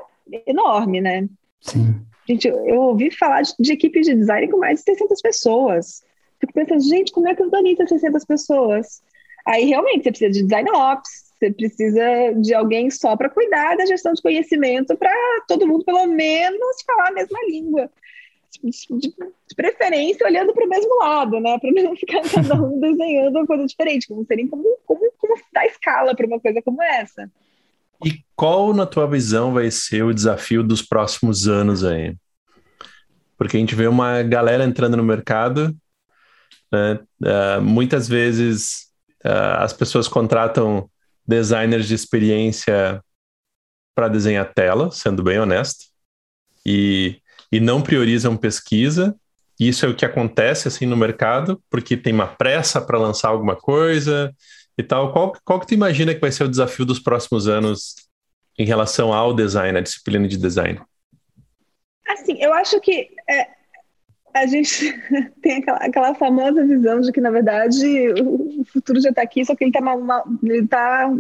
enorme, 0.48 1.00
né? 1.00 1.28
Sim. 1.60 1.94
Gente, 2.28 2.48
eu 2.48 2.80
ouvi 2.82 3.10
falar 3.10 3.42
de, 3.42 3.54
de 3.58 3.72
equipes 3.72 4.06
de 4.06 4.14
design 4.14 4.48
com 4.48 4.58
mais 4.58 4.80
de 4.80 4.84
600 4.84 5.22
pessoas. 5.22 6.02
Fico 6.40 6.52
pensando, 6.52 6.80
gente, 6.82 7.12
como 7.12 7.28
é 7.28 7.34
que 7.34 7.42
organiza 7.42 7.86
600 7.86 8.24
pessoas? 8.24 9.02
Aí, 9.46 9.64
realmente, 9.64 10.04
você 10.04 10.10
precisa 10.10 10.30
de 10.30 10.42
design 10.42 10.70
ops, 10.70 11.32
Você 11.38 11.50
precisa 11.50 12.02
de 12.40 12.54
alguém 12.54 12.90
só 12.90 13.16
para 13.16 13.30
cuidar 13.30 13.76
da 13.76 13.86
gestão 13.86 14.12
de 14.12 14.22
conhecimento, 14.22 14.96
para 14.96 15.12
todo 15.48 15.66
mundo, 15.66 15.84
pelo 15.84 16.06
menos, 16.06 16.82
falar 16.86 17.08
a 17.08 17.12
mesma 17.12 17.38
língua. 17.48 17.90
De, 18.62 19.14
preferência, 19.54 20.26
olhando 20.26 20.52
para 20.52 20.64
o 20.64 20.68
mesmo 20.68 20.98
lado, 20.98 21.40
né? 21.40 21.58
Para 21.58 21.70
não 21.82 21.96
ficar 21.96 22.22
cada 22.28 22.54
um 22.54 22.80
desenhando 22.80 23.36
uma 23.36 23.46
coisa 23.46 23.66
diferente. 23.66 24.08
Como 24.08 24.24
seria 24.24 24.48
como, 24.48 24.64
como, 24.86 25.12
como 25.18 25.34
dar 25.52 25.66
escala 25.66 26.14
para 26.14 26.26
uma 26.26 26.40
coisa 26.40 26.62
como 26.62 26.82
essa. 26.82 27.30
E 28.04 28.22
qual, 28.36 28.72
na 28.72 28.86
tua 28.86 29.06
visão, 29.06 29.52
vai 29.52 29.70
ser 29.70 30.04
o 30.04 30.14
desafio 30.14 30.62
dos 30.62 30.82
próximos 30.82 31.48
anos 31.48 31.84
aí? 31.84 32.14
Porque 33.36 33.56
a 33.56 33.60
gente 33.60 33.74
vê 33.74 33.86
uma 33.86 34.22
galera 34.22 34.64
entrando 34.64 34.96
no 34.96 35.02
mercado, 35.02 35.74
né? 36.70 36.98
Uh, 37.22 37.62
muitas 37.62 38.08
vezes 38.08 38.88
uh, 39.24 39.58
as 39.58 39.72
pessoas 39.72 40.06
contratam 40.06 40.88
designers 41.26 41.86
de 41.86 41.94
experiência 41.94 43.02
para 43.94 44.08
desenhar 44.08 44.52
tela, 44.54 44.90
sendo 44.90 45.22
bem 45.22 45.38
honesto, 45.38 45.86
e, 46.64 47.20
e 47.50 47.58
não 47.60 47.82
priorizam 47.82 48.36
pesquisa. 48.36 49.14
Isso 49.58 49.84
é 49.84 49.88
o 49.88 49.94
que 49.94 50.04
acontece 50.04 50.68
assim 50.68 50.86
no 50.86 50.96
mercado, 50.96 51.60
porque 51.68 51.96
tem 51.96 52.12
uma 52.12 52.28
pressa 52.28 52.80
para 52.80 52.98
lançar 52.98 53.28
alguma 53.28 53.56
coisa 53.56 54.32
e 54.76 54.82
tal. 54.82 55.12
Qual, 55.12 55.32
qual 55.44 55.58
que 55.58 55.66
tu 55.66 55.74
imagina 55.74 56.14
que 56.14 56.20
vai 56.20 56.30
ser 56.30 56.44
o 56.44 56.48
desafio 56.48 56.86
dos 56.86 57.00
próximos 57.00 57.48
anos 57.48 57.96
em 58.56 58.64
relação 58.64 59.12
ao 59.12 59.34
design, 59.34 59.76
à 59.76 59.80
disciplina 59.80 60.28
de 60.28 60.36
design? 60.36 60.80
Assim, 62.06 62.40
eu 62.40 62.52
acho 62.54 62.80
que 62.80 63.10
é, 63.28 63.48
a 64.34 64.46
gente 64.46 64.92
tem 65.42 65.58
aquela, 65.58 65.78
aquela, 65.78 66.14
famosa 66.14 66.64
visão 66.64 67.00
de 67.00 67.12
que, 67.12 67.20
na 67.20 67.30
verdade, 67.30 68.12
o 68.22 68.64
futuro 68.64 69.00
já 69.00 69.10
está 69.10 69.22
aqui, 69.22 69.44
só 69.44 69.54
que 69.54 69.64
ele 69.64 69.70
está 69.70 69.80
tá 70.68 71.12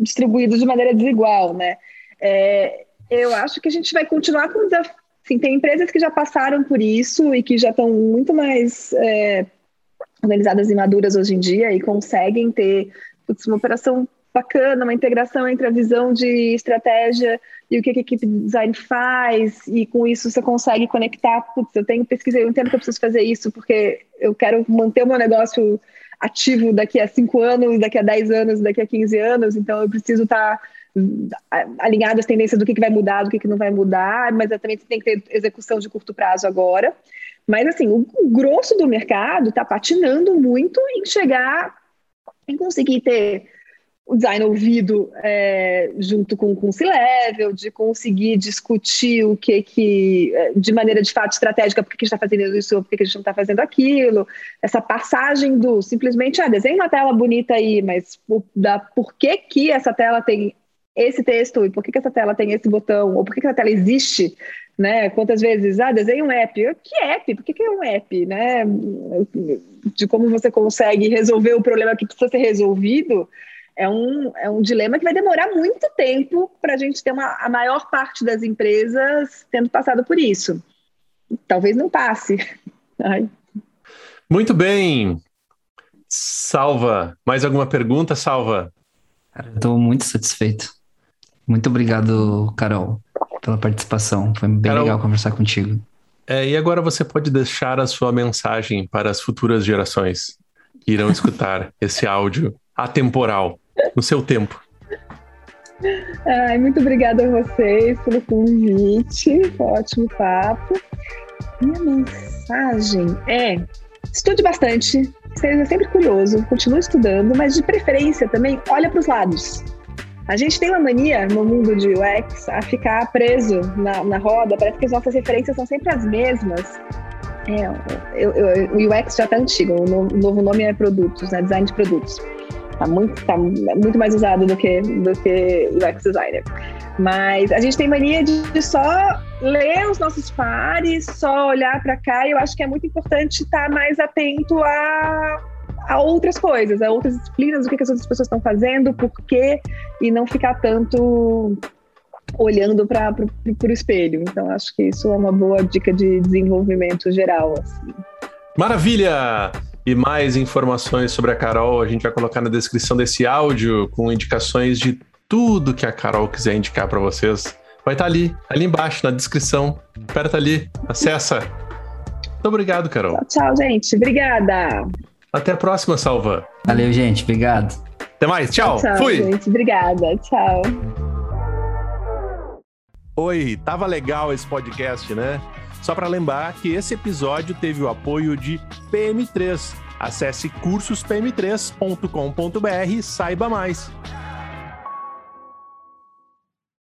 distribuído 0.00 0.58
de 0.58 0.66
maneira 0.66 0.94
desigual, 0.94 1.54
né? 1.54 1.76
É, 2.20 2.86
eu 3.10 3.34
acho 3.34 3.60
que 3.60 3.68
a 3.68 3.72
gente 3.72 3.92
vai 3.92 4.04
continuar 4.04 4.48
com 4.52 4.64
desafios. 4.64 4.96
Assim, 5.24 5.38
tem 5.40 5.56
empresas 5.56 5.90
que 5.90 5.98
já 5.98 6.08
passaram 6.08 6.62
por 6.62 6.80
isso 6.80 7.34
e 7.34 7.42
que 7.42 7.58
já 7.58 7.70
estão 7.70 7.90
muito 7.90 8.32
mais 8.32 8.92
é, 8.92 9.44
organizadas 10.22 10.70
e 10.70 10.74
maduras 10.74 11.16
hoje 11.16 11.34
em 11.34 11.40
dia 11.40 11.72
e 11.72 11.80
conseguem 11.80 12.52
ter 12.52 12.92
putz, 13.26 13.44
uma 13.46 13.56
operação 13.56 14.08
bacana, 14.36 14.84
uma 14.84 14.92
integração 14.92 15.48
entre 15.48 15.66
a 15.66 15.70
visão 15.70 16.12
de 16.12 16.54
estratégia 16.54 17.40
e 17.70 17.78
o 17.78 17.82
que 17.82 17.90
a 17.90 17.92
equipe 17.92 18.26
de 18.26 18.40
design 18.40 18.74
faz, 18.74 19.66
e 19.66 19.86
com 19.86 20.06
isso 20.06 20.30
você 20.30 20.42
consegue 20.42 20.86
conectar, 20.86 21.40
putz, 21.54 21.74
eu 21.74 21.84
tenho 21.84 22.04
pesquisa, 22.04 22.38
eu 22.38 22.48
entendo 22.48 22.68
que 22.68 22.76
eu 22.76 22.78
preciso 22.78 23.00
fazer 23.00 23.22
isso, 23.22 23.50
porque 23.50 24.00
eu 24.20 24.34
quero 24.34 24.64
manter 24.68 25.04
o 25.04 25.06
meu 25.06 25.18
negócio 25.18 25.80
ativo 26.20 26.72
daqui 26.72 27.00
a 27.00 27.08
cinco 27.08 27.40
anos, 27.40 27.80
daqui 27.80 27.98
a 27.98 28.02
dez 28.02 28.30
anos, 28.30 28.60
daqui 28.60 28.80
a 28.80 28.86
15 28.86 29.18
anos, 29.18 29.56
então 29.56 29.80
eu 29.80 29.88
preciso 29.88 30.24
estar 30.24 30.60
alinhado 31.78 32.20
às 32.20 32.26
tendências 32.26 32.58
do 32.58 32.64
que, 32.64 32.74
que 32.74 32.80
vai 32.80 32.90
mudar, 32.90 33.22
do 33.22 33.30
que, 33.30 33.38
que 33.38 33.48
não 33.48 33.56
vai 33.56 33.70
mudar, 33.70 34.32
mas 34.32 34.48
também 34.48 34.76
tem 34.76 34.98
que 34.98 35.04
ter 35.04 35.22
execução 35.30 35.78
de 35.78 35.88
curto 35.88 36.14
prazo 36.14 36.46
agora. 36.46 36.94
Mas, 37.46 37.66
assim, 37.66 37.86
o 37.88 38.06
grosso 38.24 38.76
do 38.76 38.88
mercado 38.88 39.50
está 39.50 39.64
patinando 39.64 40.34
muito 40.34 40.80
em 40.96 41.04
chegar, 41.04 41.74
em 42.48 42.56
conseguir 42.56 43.02
ter 43.02 43.55
o 44.06 44.14
design 44.14 44.44
ouvido 44.44 45.10
é, 45.16 45.90
junto 45.98 46.36
com, 46.36 46.56
o 46.56 46.72
C-Level, 46.72 47.52
de 47.52 47.72
conseguir 47.72 48.36
discutir 48.36 49.24
o 49.24 49.36
que 49.36 49.60
que, 49.62 50.32
é, 50.32 50.52
de 50.54 50.72
maneira 50.72 51.02
de 51.02 51.12
fato 51.12 51.32
estratégica, 51.32 51.82
por 51.82 51.90
que 51.90 51.96
a 51.96 52.06
gente 52.06 52.14
está 52.14 52.18
fazendo 52.18 52.56
isso, 52.56 52.82
por 52.82 52.88
que 52.88 53.02
a 53.02 53.04
gente 53.04 53.16
não 53.16 53.22
está 53.22 53.34
fazendo 53.34 53.58
aquilo, 53.58 54.26
essa 54.62 54.80
passagem 54.80 55.58
do 55.58 55.82
simplesmente, 55.82 56.40
ah, 56.40 56.46
desenha 56.46 56.76
uma 56.76 56.88
tela 56.88 57.12
bonita 57.12 57.54
aí, 57.54 57.82
mas 57.82 58.20
da, 58.54 58.78
por 58.78 59.12
que 59.14 59.36
que 59.38 59.72
essa 59.72 59.92
tela 59.92 60.22
tem 60.22 60.54
esse 60.94 61.24
texto 61.24 61.64
e 61.66 61.70
por 61.70 61.82
que 61.82 61.90
que 61.90 61.98
essa 61.98 62.10
tela 62.10 62.34
tem 62.34 62.52
esse 62.52 62.68
botão, 62.68 63.16
ou 63.16 63.24
por 63.24 63.34
que 63.34 63.40
que 63.40 63.46
essa 63.48 63.56
tela 63.56 63.70
existe, 63.70 64.36
né? 64.78 65.10
Quantas 65.10 65.40
vezes, 65.40 65.80
ah, 65.80 65.90
desenha 65.90 66.24
um 66.24 66.30
app. 66.30 66.54
Que 66.82 66.96
app? 67.02 67.34
Por 67.34 67.44
que, 67.44 67.52
que 67.52 67.62
é 67.62 67.70
um 67.70 67.82
app, 67.82 68.26
né? 68.26 68.64
De 69.94 70.06
como 70.06 70.28
você 70.28 70.50
consegue 70.50 71.08
resolver 71.08 71.54
o 71.54 71.62
problema 71.62 71.96
que 71.96 72.06
precisa 72.06 72.28
ser 72.28 72.38
resolvido, 72.38 73.28
é 73.76 73.88
um, 73.88 74.32
é 74.36 74.48
um 74.48 74.62
dilema 74.62 74.98
que 74.98 75.04
vai 75.04 75.12
demorar 75.12 75.50
muito 75.54 75.86
tempo 75.96 76.50
para 76.62 76.74
a 76.74 76.76
gente 76.78 77.04
ter 77.04 77.12
uma, 77.12 77.36
a 77.38 77.48
maior 77.48 77.90
parte 77.90 78.24
das 78.24 78.42
empresas 78.42 79.46
tendo 79.50 79.68
passado 79.68 80.02
por 80.02 80.18
isso. 80.18 80.62
Talvez 81.46 81.76
não 81.76 81.90
passe. 81.90 82.38
Ai. 82.98 83.28
Muito 84.30 84.54
bem. 84.54 85.20
Salva. 86.08 87.16
Mais 87.26 87.44
alguma 87.44 87.66
pergunta, 87.66 88.16
Salva? 88.16 88.72
Estou 89.54 89.78
muito 89.78 90.04
satisfeito. 90.04 90.72
Muito 91.46 91.68
obrigado, 91.68 92.52
Carol, 92.56 93.00
pela 93.42 93.58
participação. 93.58 94.32
Foi 94.34 94.48
bem 94.48 94.62
Carol, 94.62 94.84
legal 94.84 94.98
conversar 94.98 95.32
contigo. 95.32 95.78
É, 96.26 96.48
e 96.48 96.56
agora 96.56 96.80
você 96.80 97.04
pode 97.04 97.30
deixar 97.30 97.78
a 97.78 97.86
sua 97.86 98.10
mensagem 98.10 98.88
para 98.88 99.10
as 99.10 99.20
futuras 99.20 99.64
gerações 99.64 100.38
que 100.80 100.92
irão 100.92 101.10
escutar 101.10 101.72
esse 101.80 102.06
áudio 102.06 102.58
atemporal 102.74 103.60
no 103.94 104.02
seu 104.02 104.22
tempo. 104.22 104.60
Ai, 106.26 106.56
muito 106.58 106.80
obrigada 106.80 107.26
a 107.26 107.42
vocês 107.42 108.00
pelo 108.00 108.20
convite, 108.22 109.52
ótimo 109.58 110.08
papo. 110.16 110.80
Minha 111.60 111.80
mensagem 111.80 113.06
é: 113.28 113.56
estude 114.12 114.42
bastante, 114.42 115.12
seja 115.36 115.64
sempre 115.66 115.88
curioso, 115.88 116.42
continue 116.46 116.80
estudando, 116.80 117.36
mas 117.36 117.54
de 117.54 117.62
preferência 117.62 118.28
também 118.28 118.60
olha 118.70 118.90
para 118.90 119.00
os 119.00 119.06
lados. 119.06 119.62
A 120.28 120.36
gente 120.36 120.58
tem 120.58 120.70
uma 120.70 120.80
mania 120.80 121.26
no 121.26 121.44
mundo 121.44 121.76
de 121.76 121.88
UX 121.88 122.48
a 122.48 122.60
ficar 122.60 123.12
preso 123.12 123.60
na, 123.76 124.02
na 124.02 124.18
roda, 124.18 124.56
parece 124.58 124.78
que 124.78 124.86
as 124.86 124.92
nossas 124.92 125.14
referências 125.14 125.54
são 125.54 125.64
sempre 125.64 125.94
as 125.94 126.04
mesmas. 126.04 126.80
É, 127.46 127.66
eu, 128.20 128.32
eu, 128.32 128.70
o 128.72 128.88
UX 128.88 129.14
já 129.14 129.24
está 129.24 129.36
antigo, 129.36 129.74
o 129.80 129.84
novo, 130.16 130.42
nome 130.42 130.64
é 130.64 130.72
produtos, 130.72 131.30
né, 131.30 131.42
design 131.42 131.66
de 131.66 131.72
produtos. 131.74 132.18
Tá 132.78 132.86
muito, 132.86 133.24
tá 133.24 133.36
muito 133.36 133.98
mais 133.98 134.14
usado 134.14 134.46
do 134.46 134.56
que, 134.56 134.80
do 134.80 135.12
que 135.22 135.70
UX 135.72 136.02
designer. 136.02 136.44
Mas 136.98 137.50
a 137.52 137.60
gente 137.60 137.76
tem 137.76 137.88
mania 137.88 138.22
de 138.22 138.62
só 138.62 139.18
ler 139.40 139.88
os 139.90 139.98
nossos 139.98 140.30
pares, 140.30 141.06
só 141.06 141.48
olhar 141.48 141.82
para 141.82 141.96
cá, 141.96 142.26
e 142.26 142.32
eu 142.32 142.38
acho 142.38 142.56
que 142.56 142.62
é 142.62 142.66
muito 142.66 142.86
importante 142.86 143.42
estar 143.42 143.70
mais 143.70 143.98
atento 143.98 144.62
a, 144.62 145.42
a 145.88 146.00
outras 146.00 146.38
coisas, 146.38 146.82
a 146.82 146.90
outras 146.90 147.16
disciplinas, 147.18 147.66
o 147.66 147.70
que, 147.70 147.76
que 147.76 147.82
as 147.82 147.88
outras 147.88 148.06
pessoas 148.06 148.26
estão 148.26 148.40
fazendo, 148.40 148.92
por 148.92 149.10
quê, 149.26 149.60
e 150.00 150.10
não 150.10 150.26
ficar 150.26 150.60
tanto 150.60 151.56
olhando 152.38 152.86
para 152.86 153.14
o 153.14 153.72
espelho. 153.72 154.22
Então, 154.22 154.50
acho 154.50 154.74
que 154.74 154.84
isso 154.84 155.12
é 155.12 155.16
uma 155.16 155.32
boa 155.32 155.62
dica 155.62 155.92
de 155.92 156.20
desenvolvimento 156.20 157.10
geral. 157.10 157.54
Assim. 157.58 157.94
Maravilha! 158.56 159.52
E 159.86 159.94
mais 159.94 160.34
informações 160.34 161.12
sobre 161.12 161.30
a 161.30 161.36
Carol 161.36 161.80
a 161.80 161.86
gente 161.86 162.02
vai 162.02 162.10
colocar 162.10 162.40
na 162.40 162.50
descrição 162.50 162.96
desse 162.96 163.24
áudio 163.24 163.88
com 163.90 164.10
indicações 164.10 164.80
de 164.80 164.98
tudo 165.28 165.72
que 165.72 165.86
a 165.86 165.92
Carol 165.92 166.26
quiser 166.26 166.56
indicar 166.56 166.88
para 166.88 166.98
vocês. 166.98 167.56
Vai 167.84 167.94
estar 167.94 168.02
tá 168.04 168.10
ali, 168.10 168.36
ali 168.50 168.64
embaixo 168.64 169.06
na 169.06 169.12
descrição. 169.12 169.78
Aperta 170.08 170.38
ali, 170.38 170.68
acessa. 170.88 171.38
Muito 171.38 172.48
obrigado, 172.48 172.90
Carol. 172.90 173.12
Tchau, 173.12 173.26
tchau, 173.28 173.56
gente. 173.58 173.94
Obrigada. 173.94 174.88
Até 175.32 175.52
a 175.52 175.56
próxima, 175.56 175.96
Salva. 175.96 176.44
Valeu, 176.66 176.92
gente. 176.92 177.22
Obrigado. 177.22 177.80
Até 178.00 178.26
mais. 178.26 178.50
Tchau. 178.50 178.80
tchau 178.80 178.96
Fui. 178.96 179.16
Gente. 179.18 179.48
Obrigada. 179.48 180.16
Tchau. 180.16 180.62
Oi, 183.18 183.56
tava 183.64 183.86
legal 183.86 184.32
esse 184.32 184.46
podcast, 184.48 185.14
né? 185.14 185.40
Só 185.86 185.94
para 185.94 186.08
lembrar 186.08 186.52
que 186.54 186.74
esse 186.74 186.94
episódio 186.94 187.54
teve 187.54 187.80
o 187.80 187.88
apoio 187.88 188.36
de 188.36 188.60
PM3. 188.90 189.72
Acesse 190.00 190.48
cursospm3.com.br 190.48 192.88
e 192.88 193.00
saiba 193.00 193.48
mais. 193.48 193.88